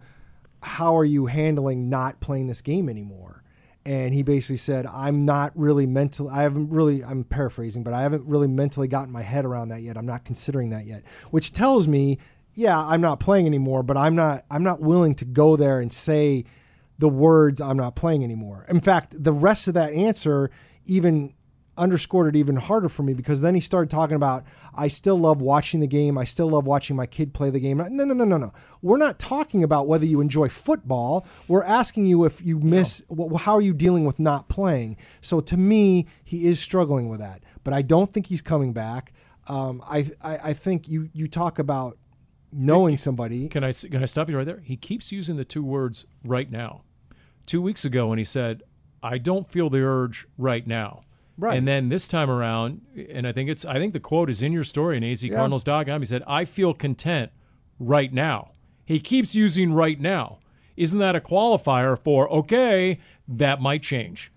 [0.62, 3.43] "How are you handling not playing this game anymore?"
[3.86, 6.32] And he basically said, "I'm not really mentally.
[6.32, 7.04] I haven't really.
[7.04, 9.98] I'm paraphrasing, but I haven't really mentally gotten my head around that yet.
[9.98, 12.18] I'm not considering that yet." Which tells me,
[12.56, 14.44] yeah, I'm not playing anymore, but I'm not.
[14.50, 16.46] I'm not willing to go there and say
[17.00, 18.66] the words I'm not playing anymore.
[18.70, 20.52] In fact, the rest of that answer
[20.86, 21.34] even
[21.78, 24.44] underscored it even harder for me because then he started talking about
[24.76, 26.18] I still love watching the game.
[26.18, 27.78] I still love watching my kid play the game.
[27.78, 28.54] No, no, no, no, no.
[28.82, 31.26] We're not talking about whether you enjoy football.
[31.48, 34.98] We're asking you if you miss wh- how are you dealing with not playing.
[35.22, 37.44] So to me, he is struggling with that.
[37.64, 39.14] But I don't think he's coming back.
[39.48, 41.98] Um, I, I I think you you talk about
[42.52, 43.48] knowing somebody.
[43.50, 44.62] Can I can I stop you right there?
[44.64, 46.84] He keeps using the two words right now.
[47.46, 48.64] Two weeks ago, when he said,
[49.02, 51.04] "I don't feel the urge right now,"
[51.38, 51.58] Right.
[51.58, 54.52] and then this time around, and I think it's I think the quote is in
[54.54, 55.88] your story in AZ Cardinals dog.
[55.88, 57.32] He said, "I feel content
[57.80, 58.52] right now."
[58.86, 60.40] He keeps using right now.
[60.76, 63.00] Isn't that a qualifier for okay?
[63.28, 64.32] That might change.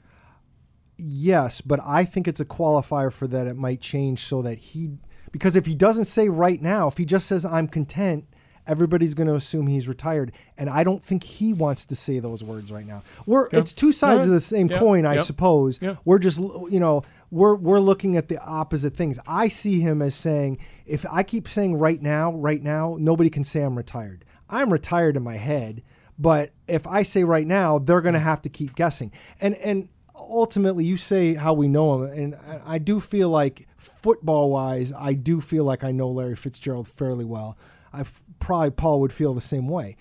[0.99, 4.93] Yes, but I think it's a qualifier for that it might change so that he
[5.33, 8.25] because if he doesn't say right now, if he just says I'm content,
[8.67, 12.43] everybody's going to assume he's retired and I don't think he wants to say those
[12.43, 13.03] words right now.
[13.27, 14.79] We're it's two sides of the same Yeah.
[14.79, 15.79] coin, I suppose.
[16.05, 19.19] We're just you know, we're we're looking at the opposite things.
[19.27, 23.45] I see him as saying if I keep saying right now, right now, nobody can
[23.45, 24.25] say I'm retired.
[24.49, 25.83] I'm retired in my head,
[26.19, 29.11] but if I say right now, they're going to have to keep guessing.
[29.41, 32.37] And and ultimately you say how we know him and
[32.67, 37.25] I- do feel like football wise I do feel like I know Larry Fitzgerald fairly
[37.25, 37.57] well.
[37.93, 38.05] I
[38.39, 39.97] probably Paul would feel the same way.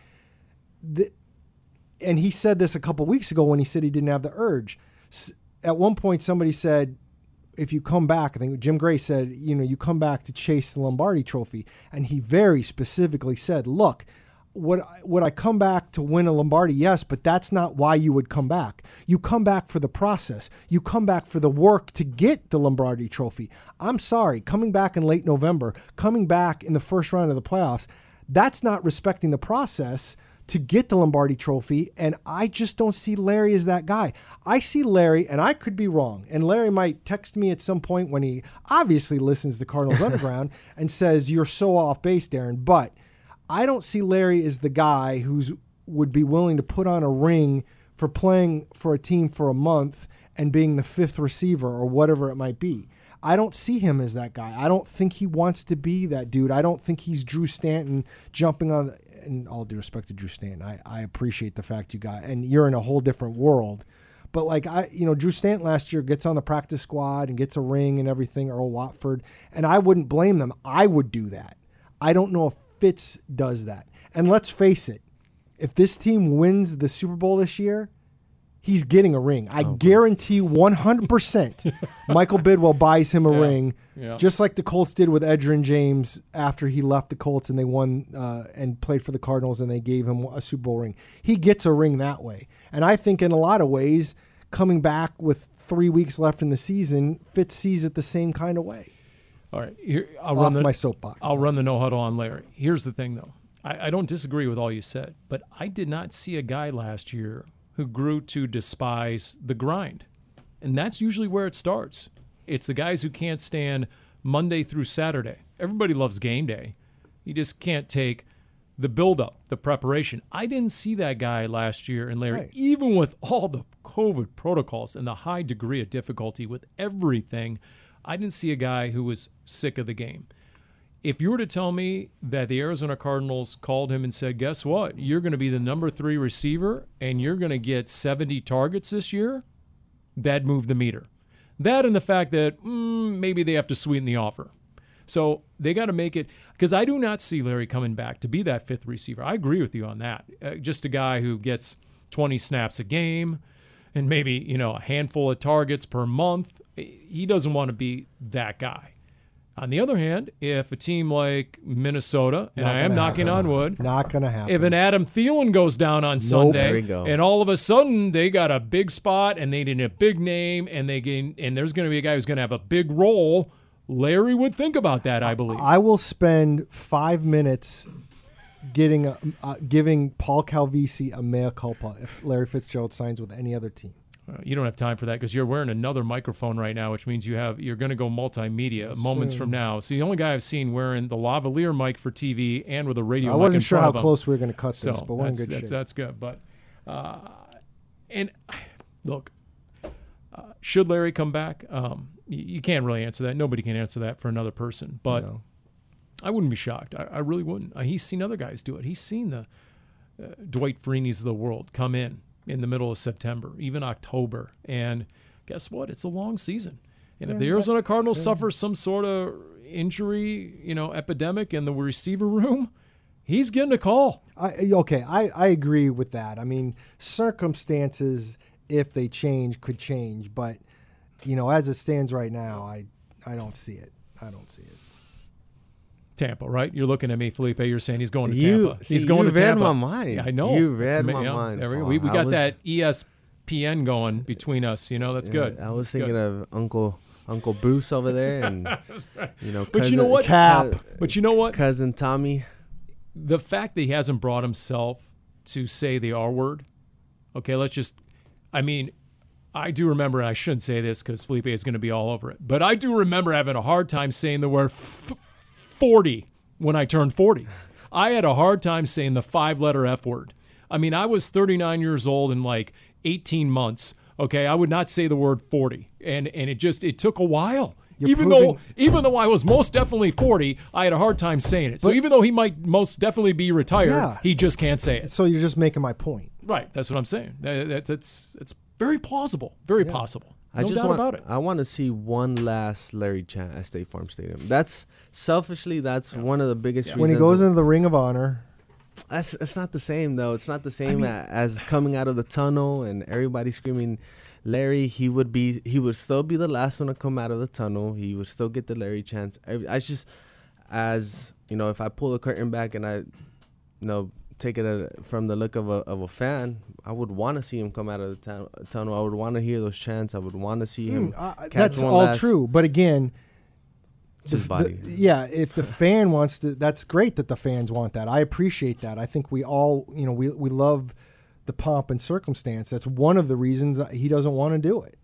[0.83, 1.11] The,
[2.01, 4.31] and he said this a couple weeks ago when he said he didn't have the
[4.33, 4.77] urge.
[5.63, 6.97] At one point somebody said
[7.57, 10.33] if you come back, I think Jim Gray said, you know, you come back to
[10.33, 14.05] chase the Lombardi trophy and he very specifically said, look,
[14.53, 16.73] would I, would I come back to win a Lombardi?
[16.73, 18.83] Yes, but that's not why you would come back.
[19.05, 20.49] You come back for the process.
[20.69, 23.49] You come back for the work to get the Lombardi trophy.
[23.79, 27.41] I'm sorry, coming back in late November, coming back in the first round of the
[27.41, 27.87] playoffs,
[28.29, 30.17] that's not respecting the process
[30.47, 31.89] to get the Lombardi trophy.
[31.97, 34.13] And I just don't see Larry as that guy.
[34.45, 36.25] I see Larry, and I could be wrong.
[36.29, 40.51] And Larry might text me at some point when he obviously listens to Cardinals Underground
[40.77, 42.63] and says, You're so off base, Darren.
[42.63, 42.95] But
[43.49, 45.51] I don't see Larry as the guy who's
[45.87, 47.63] would be willing to put on a ring
[47.95, 52.29] for playing for a team for a month and being the fifth receiver or whatever
[52.29, 52.89] it might be.
[53.25, 54.55] I don't see him as that guy.
[54.55, 56.51] I don't think he wants to be that dude.
[56.51, 58.91] I don't think he's Drew Stanton jumping on.
[59.23, 62.45] And all due respect to Drew Stanton, I, I appreciate the fact you got, and
[62.45, 63.83] you're in a whole different world.
[64.31, 67.37] But like I, you know, Drew Stanton last year gets on the practice squad and
[67.37, 68.51] gets a ring and everything.
[68.51, 70.53] Earl Watford, and I wouldn't blame them.
[70.63, 71.57] I would do that.
[71.99, 73.87] I don't know if Fitz does that.
[74.13, 75.01] And let's face it,
[75.57, 77.89] if this team wins the Super Bowl this year,
[78.65, 79.47] he's getting a ring.
[79.51, 81.71] I guarantee 100%
[82.09, 83.37] Michael Bidwill buys him a Yeah.
[83.39, 84.17] ring, Yeah.
[84.17, 87.63] just like the Colts did with Edgerrin James after he left the Colts and they
[87.63, 90.95] won uh, and played for the Cardinals and they gave him a Super Bowl ring.
[91.21, 92.47] He gets a ring that way.
[92.71, 94.15] And I think in a lot of ways,
[94.49, 98.57] coming back with three weeks left in the season, Fitz sees it the same kind
[98.57, 98.93] of way.
[99.53, 101.19] All right, here I'll Off run the my soapbox.
[101.21, 102.43] I'll run the no huddle on Larry.
[102.53, 103.33] Here's the thing, though.
[103.63, 106.71] I, I don't disagree with all you said, but I did not see a guy
[106.71, 107.45] last year
[107.75, 110.05] who grew to despise the grind,
[110.61, 112.09] and that's usually where it starts.
[112.47, 113.87] It's the guys who can't stand
[114.23, 115.39] Monday through Saturday.
[115.59, 116.75] Everybody loves game day.
[117.23, 118.25] You just can't take
[118.77, 120.21] the buildup, the preparation.
[120.31, 122.49] I didn't see that guy last year in Larry, Right.
[122.53, 127.57] even with all the COVID protocols and the high degree of difficulty with everything.
[128.03, 130.27] I didn't see a guy who was sick of the game
[131.05, 134.65] if you were to tell me that the Arizona Cardinals called him and said, "Guess
[134.65, 134.97] what?
[134.97, 138.89] You're going to be the number three receiver, and you're going to get 70 targets
[138.89, 139.43] this year,"
[140.17, 141.05] that moved the meter.
[141.59, 144.49] That and the fact that mm, maybe they have to sweeten the offer.
[145.05, 148.27] So they got to make it because I do not see Larry coming back to
[148.27, 149.23] be that fifth receiver.
[149.23, 150.25] I agree with you on that.
[150.41, 151.75] Uh, just a guy who gets
[152.09, 153.39] 20 snaps a game
[153.93, 156.61] and maybe you know a handful of targets per month.
[156.75, 158.94] He doesn't want to be that guy.
[159.57, 163.27] On the other hand, if a team like Minnesota, and Not I am gonna knocking
[163.27, 163.45] happen.
[163.45, 164.53] on wood, Not gonna happen.
[164.53, 167.05] if an Adam Thielen goes down on Sunday, we go.
[167.05, 170.19] and all of a sudden they got a big spot and they need a big
[170.19, 172.51] name, and they gain, and there's going to be a guy who's going to have
[172.51, 173.49] a big role,
[173.87, 175.23] Larry would think about that.
[175.23, 175.59] I believe.
[175.61, 177.87] I will spend five minutes
[178.73, 183.53] getting a, uh, giving Paul Calvisi a mea culpa if Larry Fitzgerald signs with any
[183.55, 183.93] other team.
[184.27, 187.05] Uh, you don't have time for that because you're wearing another microphone right now, which
[187.05, 189.79] means you have you're going to go multimedia moments from now.
[189.79, 193.03] So the only guy I've seen wearing the lavalier mic for TV and with a
[193.03, 193.33] radio.
[193.33, 195.35] I wasn't sure how close we were going to cut So this, but we're in
[195.35, 195.69] good that's, shape.
[195.69, 196.19] that's good.
[196.19, 196.39] But
[196.87, 197.19] uh,
[198.09, 198.31] and
[199.03, 199.31] look,
[200.33, 201.63] uh, should Larry come back?
[201.69, 203.35] Um, you, you can't really answer that.
[203.35, 204.99] Nobody can answer that for another person.
[205.03, 205.41] But No.
[206.23, 206.95] I wouldn't be shocked.
[206.95, 207.75] I, I really wouldn't.
[207.75, 208.85] Uh, he's seen other guys do it.
[208.85, 209.45] He's seen the
[210.21, 214.51] uh, Dwight Freeney's of the world come in in the middle of September, even October,
[214.65, 215.05] and
[215.45, 215.89] guess what?
[215.89, 216.79] It's a long season.
[217.19, 219.35] And if the Arizona Cardinals suffer some sort of
[219.65, 222.71] injury, you know, epidemic in the receiver room,
[223.23, 224.23] he's getting a call.
[224.35, 226.37] I, okay, I, I agree with that.
[226.37, 228.37] I mean, circumstances,
[228.67, 230.35] if they change, could change.
[230.35, 230.57] But,
[231.23, 232.85] you know, as it stands right now, I,
[233.25, 233.93] I don't see it.
[234.21, 234.75] I don't see it.
[236.15, 236.73] Tampa, right?
[236.73, 237.59] You're looking at me, Felipe.
[237.59, 238.83] You're saying he's going to You- Tampa.
[238.85, 239.63] see, he's going you to read Tampa.
[239.63, 240.13] my mind.
[240.15, 240.55] Yeah, I know.
[240.55, 241.85] You read my yeah, mind, There we, go.
[241.85, 244.89] We, we got was- that ESPN going between us.
[244.91, 245.59] You know, that's good.
[245.59, 245.99] I was good.
[245.99, 248.67] thinking of Uncle Uncle Bruce over there, and
[249.41, 250.25] you know, But you know cousin- what?
[250.25, 250.71] Cap.
[250.71, 251.53] cou- But you know what?
[251.53, 252.45] cousin Tommy.
[253.15, 254.99] the fact that he hasn't brought himself
[255.45, 256.65] to say the R word,
[257.35, 257.95] okay, let's just,
[258.53, 258.91] I mean,
[259.53, 262.09] I do remember, and I shouldn't say this because Felipe is going to be all
[262.11, 265.13] over it, but I do remember having a hard time saying the word f-
[265.75, 267.47] 40 when I turned 40.
[267.91, 270.33] I had a hard time saying the five letter F word.
[270.71, 272.73] I mean, I was 39 years old in like
[273.03, 273.93] 18 months.
[274.19, 277.23] Okay, I would not say the word 40, and and it just it took a
[277.23, 277.75] while.
[277.97, 281.39] You're even though even though I was most definitely 40, I had a hard time
[281.41, 281.81] saying it.
[281.81, 284.17] So even though he might most definitely be retired, Yeah.
[284.23, 285.11] he just can't say it.
[285.11, 286.31] So you're just making my point.
[286.43, 287.35] Right, that's what I'm saying.
[287.41, 290.34] That, that- that's it's very plausible, very possible.
[290.55, 291.23] No I just doubt want, about it.
[291.27, 294.47] I want to see one last Larry chant at State Farm Stadium.
[294.47, 297.01] That's selfishly, that's one of the biggest reasons.
[297.01, 298.43] When he goes into the Ring of Honor,
[299.09, 300.31] That's it's not the same though.
[300.33, 303.99] It's not the same a- as coming out of the tunnel and everybody screaming
[304.45, 304.87] Larry.
[304.87, 307.47] He would be he would still be the last one to come out of the
[307.47, 307.93] tunnel.
[307.93, 309.37] He would still get the Larry chance.
[309.45, 310.07] I, I just
[310.71, 313.05] as you know, if I pull the curtain back and I you
[313.81, 317.37] know take it uh from the look of a of a fan, I would want
[317.37, 318.93] to see him come out of the tu- tunnel.
[318.93, 320.13] I would want to hear those chants.
[320.15, 321.11] I would want to see him.
[321.11, 322.47] Hmm, uh, catch that's one all last- true.
[322.47, 323.11] But again,
[324.25, 328.07] the- the- yeah, if the fan wants to, that's great that the fans want that.
[328.07, 328.97] I appreciate that.
[328.97, 330.93] I think we all, you know, we we love
[331.45, 332.71] the pomp and circumstance.
[332.71, 334.97] That's one of the reasons that he doesn't want to do it.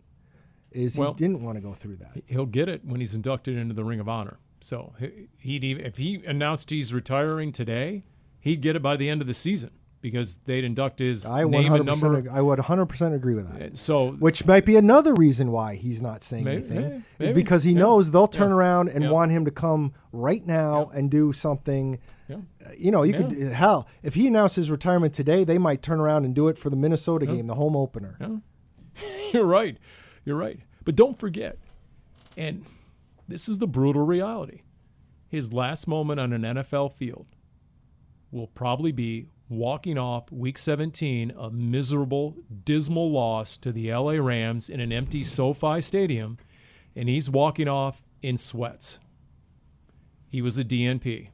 [0.72, 2.18] Is Well- he didn't want to go through that.
[2.26, 4.40] He'll get it when he's inducted into the Ring of Honor.
[4.60, 8.04] So he- he'd even, if he announced he's retiring today,
[8.42, 9.72] he'd get it by the end of the season
[10.02, 12.18] because they'd induct his I name and number.
[12.18, 13.78] ag- I would 100% agree with that.
[13.78, 16.82] So Which might be another reason why he's not saying Maybe, anything.
[16.82, 19.10] maybe, is maybe, because he yeah, knows they'll turn yeah, around and yeah.
[19.12, 22.00] want him to come right now and do something.
[22.28, 22.38] Yeah.
[22.66, 26.00] Uh, You know, you could hell if he announced his retirement today, they might turn
[26.00, 28.42] around and do it for the Minnesota game, the home opener.
[29.34, 29.78] You're right.
[30.26, 30.60] You're right.
[30.84, 31.60] But don't forget,
[32.36, 32.66] and
[33.28, 34.62] this is the brutal reality
[35.28, 37.26] his last moment on an NFL field
[38.32, 44.70] will probably be walking off week 17, a miserable, dismal loss to the LA Rams
[44.70, 46.38] in an empty SoFi stadium,
[46.96, 49.00] and he's walking off in sweats.
[50.30, 51.30] He was a DNP.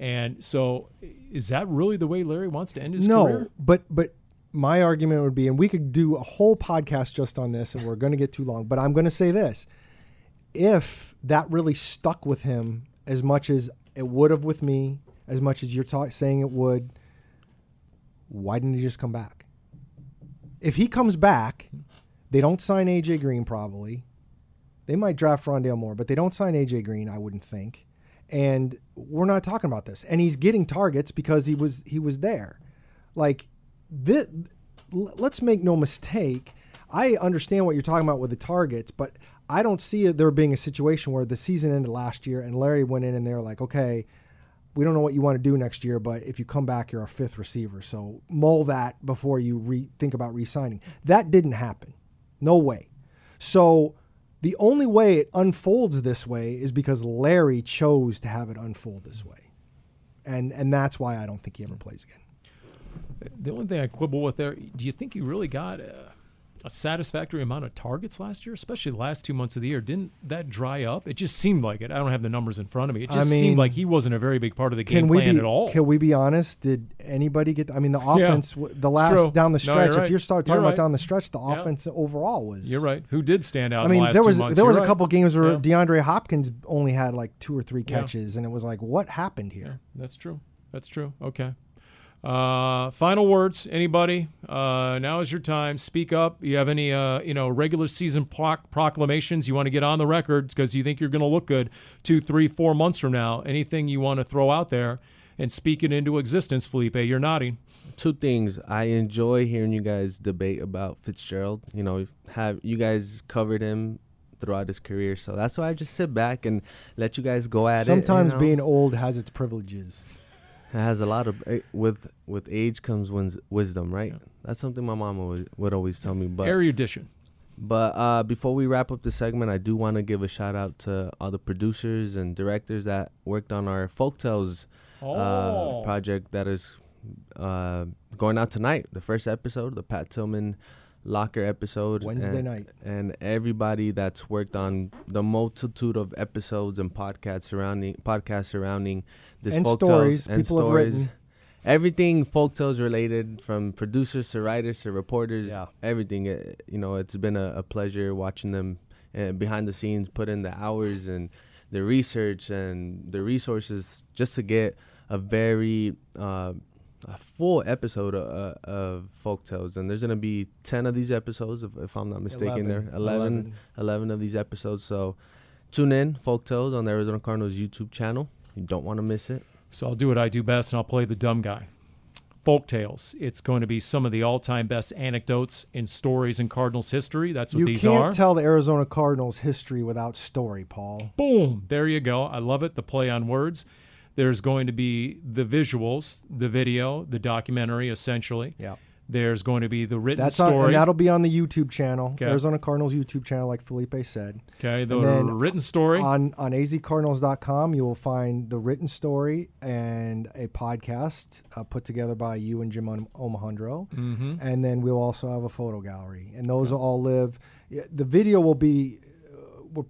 [0.00, 0.88] And so,
[1.30, 3.38] is that really the way Larry wants to end his no, career?
[3.40, 4.14] No, but but
[4.52, 7.84] my argument would be, and we could do a whole podcast just on this, and
[7.84, 8.64] we're going to get too long.
[8.64, 9.66] But I'm going to say this:
[10.54, 14.98] if that really stuck with him as much as it would have with me,
[15.30, 16.90] as much as you're saying it would,
[18.28, 19.46] why didn't he just come back?
[20.60, 21.70] If he comes back,
[22.30, 24.04] they don't sign AJ Green probably.
[24.86, 27.86] They might draft Rondale Moore, but they don't sign AJ Green, I wouldn't think.
[28.28, 30.02] And we're not talking about this.
[30.04, 32.60] And he's getting targets because he was he was there.
[33.14, 33.46] Like
[33.88, 34.26] this,
[34.92, 36.52] let's make no mistake.
[36.90, 39.16] I understand what you're talking about with the targets, but
[39.48, 42.82] I don't see there being a situation where the season ended last year and Larry
[42.82, 44.06] went in and they're like, okay,
[44.74, 46.92] we don't know what you want to do next year, but if you come back,
[46.92, 47.82] you're our fifth receiver.
[47.82, 50.80] So mull that before you re- think about re-signing.
[51.04, 51.94] That didn't happen.
[52.40, 52.88] No way.
[53.38, 53.94] So
[54.42, 59.04] the only way it unfolds this way is because Larry chose to have it unfold
[59.04, 59.52] this way,
[60.24, 63.30] and and that's why I don't think he ever plays again.
[63.38, 66.09] The only thing I quibble with there, do you think he really got uh,
[66.64, 69.80] a satisfactory amount of targets last year, especially the last two months of the year.
[69.80, 71.08] Didn't that dry up?
[71.08, 71.90] It just seemed like it.
[71.90, 73.04] I don't have the numbers in front of me.
[73.04, 75.08] It just I mean, seemed like he wasn't a very big part of the game
[75.08, 75.70] plan be at all.
[75.70, 76.60] can we be honest?
[76.60, 77.70] Did anybody get?
[77.70, 79.30] I mean, the offense, w the last true.
[79.30, 79.94] down the No, stretch.
[79.94, 80.04] right.
[80.04, 80.74] If you start You're talking right.
[80.74, 81.60] about down the stretch, the Yeah.
[81.60, 82.70] offense overall was.
[82.70, 83.02] You're right.
[83.08, 83.80] Who did stand out?
[83.80, 85.10] I in the mean, last there was there was You're a couple right.
[85.12, 85.58] games where Yeah.
[85.58, 88.00] DeAndre Hopkins only had like two or three Yeah.
[88.00, 89.80] catches, and it was like, what happened here?
[89.94, 90.40] That's true.
[90.72, 91.14] That's true.
[91.22, 91.54] Okay.
[92.22, 94.28] Uh, final words, anybody?
[94.46, 95.78] Uh, now is your time.
[95.78, 96.36] Speak up.
[96.44, 99.98] You have any, uh, you know, regular season proc- proclamations you want to get on
[99.98, 101.70] the record because you think you're going to look good
[102.02, 103.40] two, three, four months from now?
[103.40, 105.00] Anything you want to throw out there
[105.38, 106.96] and speak it into existence, Felipe?
[106.96, 107.56] You're nodding.
[107.96, 108.58] two things.
[108.68, 111.62] I enjoy hearing you guys debate about Fitzgerald.
[111.72, 113.98] You know, have you guys covered him
[114.40, 116.60] throughout his career, so that's why I just sit back and
[116.98, 118.36] let you guys go at Sometimes it.
[118.36, 118.46] you know?
[118.46, 120.02] being old has its privileges.
[120.72, 124.12] It has a lot of eh, with with age comes wins, wisdom, right?
[124.12, 124.18] Yeah.
[124.44, 126.26] That's something my mom always, would always tell me.
[126.26, 127.08] But Erudition.
[127.58, 130.56] But uh, before we wrap up the segment, I do want to give a shout
[130.56, 134.66] out to all the producers and directors that worked on our Folktales
[135.02, 135.14] Oh.
[135.14, 136.78] uh, project that is
[137.36, 138.86] uh, going out tonight.
[138.92, 140.56] The first episode, the Pat Tillman
[141.04, 142.04] Locker episode.
[142.04, 142.66] Wednesday and, night.
[142.84, 149.04] And everybody that's worked on the multitude of episodes and podcasts surrounding podcasts surrounding
[149.42, 150.94] this And stories and people have stories.
[150.94, 151.10] written.
[151.64, 155.66] Everything folktales related, from producers to writers to reporters, Yeah.
[155.82, 156.26] everything.
[156.28, 158.78] uh, You know, it's been a, a pleasure watching them
[159.14, 161.28] uh, behind the scenes, put in the hours and
[161.70, 164.76] the research and the resources just to get
[165.10, 166.52] a very uh,
[167.08, 169.76] a full episode uh, of folktales.
[169.76, 172.66] And there's gonna be ten of these episodes, if, if I'm not mistaken.
[172.66, 174.82] There, 11, 11 of these episodes.
[174.84, 175.16] So
[175.70, 178.28] tune in, folktales on the Arizona Cardinals YouTube channel.
[178.54, 179.44] You don't want to miss it.
[179.70, 181.68] So I'll do what I do best, and I'll play the dumb guy.
[182.42, 183.14] Folk tales.
[183.20, 187.32] It's going to be some of the all-time best anecdotes and stories in Cardinals history.
[187.32, 187.94] That's what You these are.
[187.94, 191.12] You can't tell the Arizona Cardinals history without story, Paul.
[191.16, 191.66] Boom.
[191.68, 192.24] There you go.
[192.24, 192.74] I love it.
[192.76, 193.66] The play on words.
[194.16, 198.54] There's going to be the visuals, the video, the documentary, essentially.
[198.58, 198.76] Yeah.
[199.12, 200.66] There's going to be the written That's on, story.
[200.66, 202.26] and that'll be on the YouTube channel, Okay.
[202.26, 204.40] Arizona Cardinals YouTube channel, like Felipe said.
[204.58, 204.84] okay.
[204.84, 206.00] The then written story.
[206.00, 212.14] On on azcardinals.com, you will find the written story and a podcast uh, put together
[212.14, 213.88] by you and Jim Om- Omahundro.
[213.90, 214.34] mm-hmm.
[214.40, 216.32] And then we'll also have a photo gallery.
[216.36, 217.38] And those will all live.
[217.70, 218.98] The video will be,
[219.32, 219.84] uh, we're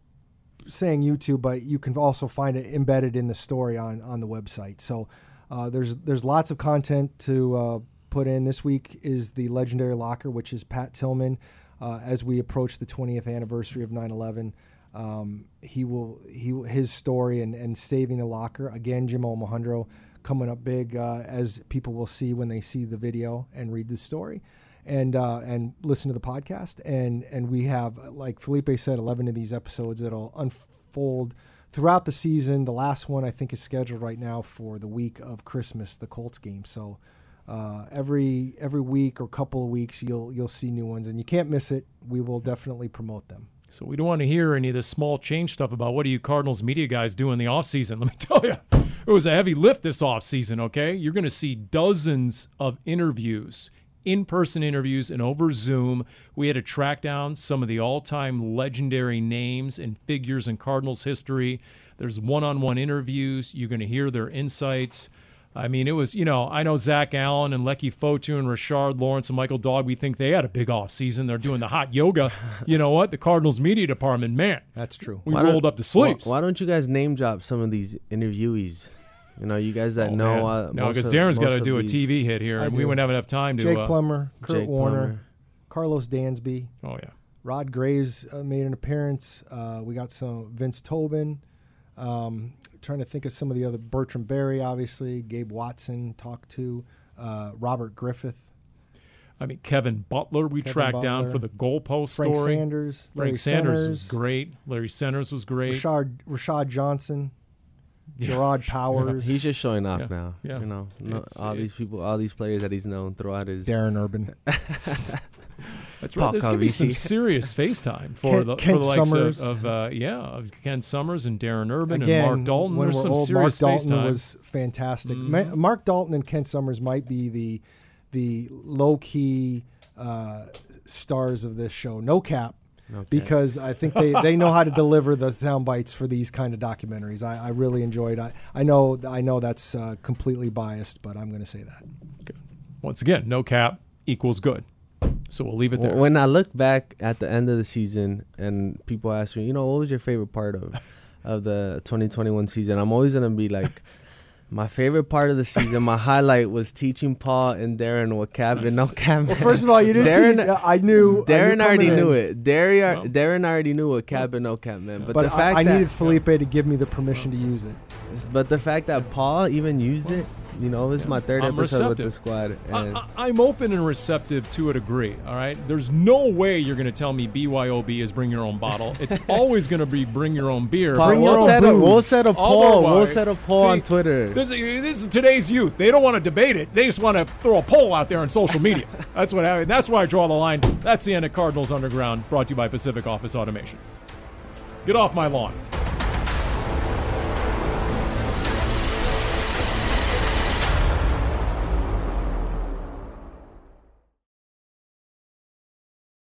[0.67, 4.27] saying YouTube, but you can also find it embedded in the story on, on the
[4.29, 4.81] website.
[4.81, 5.09] So
[5.51, 7.79] uh, there's there's lots of content to uh,
[8.11, 8.45] put in.
[8.45, 11.39] This week is the legendary locker, which is Pat Tillman.
[11.81, 14.53] Uh, as we approach the 20th anniversary of 9/11,
[14.95, 19.09] um, he will he his story and, and saving the locker again.
[19.09, 19.87] Jim Omahundro
[20.23, 23.89] coming up big uh, as people will see when they see the video and read
[23.89, 24.43] the story.
[24.85, 29.29] And uh, and listen to the podcast and and we have like Felipe said, eleven
[29.29, 31.35] of these episodes that'll unfold
[31.71, 32.65] throughout the season.
[32.65, 36.07] The last one I think is scheduled right now for the week of Christmas, the
[36.07, 36.65] Colts game.
[36.65, 36.99] So
[37.49, 41.25] uh, every every week or couple of weeks, you'll you'll see new ones, and you
[41.25, 41.87] can't miss it.
[42.07, 43.49] We will definitely promote them.
[43.71, 46.11] So we don't want to hear any of this small change stuff about what do
[46.11, 47.91] you Cardinals media guys do in the offseason.
[48.01, 48.57] Let me tell you,
[49.07, 50.93] it was a heavy lift this offseason, okay?
[50.93, 53.71] You're going to see dozens of interviews,
[54.05, 56.05] in-person interviews and over Zoom.
[56.35, 61.05] We had to track down some of the all-time legendary names and figures in Cardinals
[61.05, 61.61] history.
[61.97, 63.55] There's one-on-one interviews.
[63.55, 65.09] You're going to hear their insights.
[65.55, 69.01] I mean, it was, you know, I know Zach Allen and Leki Fotu and Rashard
[69.01, 71.27] Lawrence and Michael Dogbe, we think they had a big off season.
[71.27, 72.31] They're doing the hot yoga.
[72.67, 73.11] You know what?
[73.11, 75.23] The Cardinals media department, man, That's true.
[75.25, 76.27] we Why don't- rolled up the Why, sleeves.
[76.27, 78.91] why don't you guys name drop some of these interviewees?
[79.41, 80.35] You know, you guys that Oh, know.
[80.37, 80.45] man.
[80.45, 82.85] Uh, no, because Darren's got to do a these- TV hit here, I and we
[82.85, 83.63] wouldn't have enough time to.
[83.65, 85.21] Jake uh, Plummer, Kurt Jake Warner,
[85.71, 85.89] Plummer.
[85.99, 87.11] Karlos Dansby, oh yeah,
[87.43, 89.43] Rod Graves uh, made an appearance.
[89.51, 91.41] Uh, we got some Vince Tobin.
[91.97, 95.23] Um, trying to think of some of the other Bertrand Berry, obviously.
[95.23, 96.85] Gabe Watson talked to.
[97.19, 98.47] Uh, Robert Griffith,
[99.39, 100.47] I mean Kevin Butler.
[100.49, 102.55] We Kevin tracked down for the goalpost Frank story.
[102.57, 104.55] Sanders, Larry Frank Sanders Centers, was great.
[104.67, 105.75] Larry Centers was great.
[105.75, 107.31] Rashad, Rashad Johnson,
[108.17, 108.29] Yeah.
[108.29, 110.35] Jerraud Powers, He's just showing off Yeah, now.
[110.43, 110.61] yeah.
[110.61, 113.67] You know, no, all these people, all these players that he's known throughout his.
[113.67, 114.35] Darren Urban.
[116.01, 116.23] That's right.
[116.25, 119.09] Paul There's going to be some serious FaceTime for Kent- the for Kent the likes
[119.11, 119.41] Summers.
[119.41, 122.77] of, of uh, yeah of Ken Summers and Darren Urban Again, and Mark Dalton.
[122.77, 124.05] when There's we're some old, serious Mark Dalton FaceTime.
[124.05, 125.17] was fantastic.
[125.19, 125.57] Ma- Mhm.
[125.57, 127.61] Mark Dalton and Ken Summers might be the
[128.13, 129.65] the low key
[129.99, 130.47] uh,
[130.87, 132.01] stars of this show.
[132.01, 132.55] No cap.
[132.89, 133.11] No cap.
[133.11, 136.53] Because I think they, they know how to deliver the sound bites for these kind
[136.55, 137.23] of documentaries.
[137.23, 138.19] I, I really enjoyed.
[138.19, 141.85] I I know I know that's uh, completely biased, but I'm going to say that.
[142.83, 144.65] Once again, no cap equals good.
[145.31, 145.95] So we'll leave it there.
[145.95, 149.53] When I look back at the end of the season and people ask me, you
[149.53, 150.75] know, what was your favorite part of
[151.25, 152.79] of the 2021 season?
[152.79, 153.83] I'm always gonna be like,
[154.51, 158.59] my favorite part of the season, my highlight was teaching Paul and Darren what cap
[158.59, 159.27] and no cap.
[159.27, 160.13] Well, first of all, you didn't.
[160.13, 161.21] Darren, teach- uh, I knew.
[161.23, 162.43] I Darren knew already coming knew it.
[162.43, 163.05] Darren, Well.
[163.05, 165.07] Darren already knew what cap and no cap meant.
[165.07, 167.37] But, But, the fact I, I that, needed Felipe to give me the permission to
[167.37, 167.77] use it.
[168.33, 170.27] but the fact that Paul even used it,
[170.61, 172.59] you know, this is my 3rd I'm episode with the squad.
[172.69, 175.17] And I, I'm open and receptive to a degree.
[175.27, 178.59] All right, there's no way you're going to tell me BYOB is bring your own
[178.59, 178.97] bottle.
[179.01, 180.97] It's always going to be bring your own beer.
[180.97, 182.83] Paul, Bring we'll, own set a, we'll set a poll.
[182.83, 184.29] We'll set a poll on Twitter.
[184.31, 185.77] This, is- this is today's youth.
[185.77, 186.75] They don't want to debate it.
[186.75, 188.87] They just want to throw a poll out there on social media.
[189.15, 189.45] that's what.
[189.45, 190.61] I, that's where I draw the line.
[190.81, 193.79] That's the end of Cardinals Underground, brought to you by Pacific Office Automation.
[194.87, 195.55] Get off my lawn.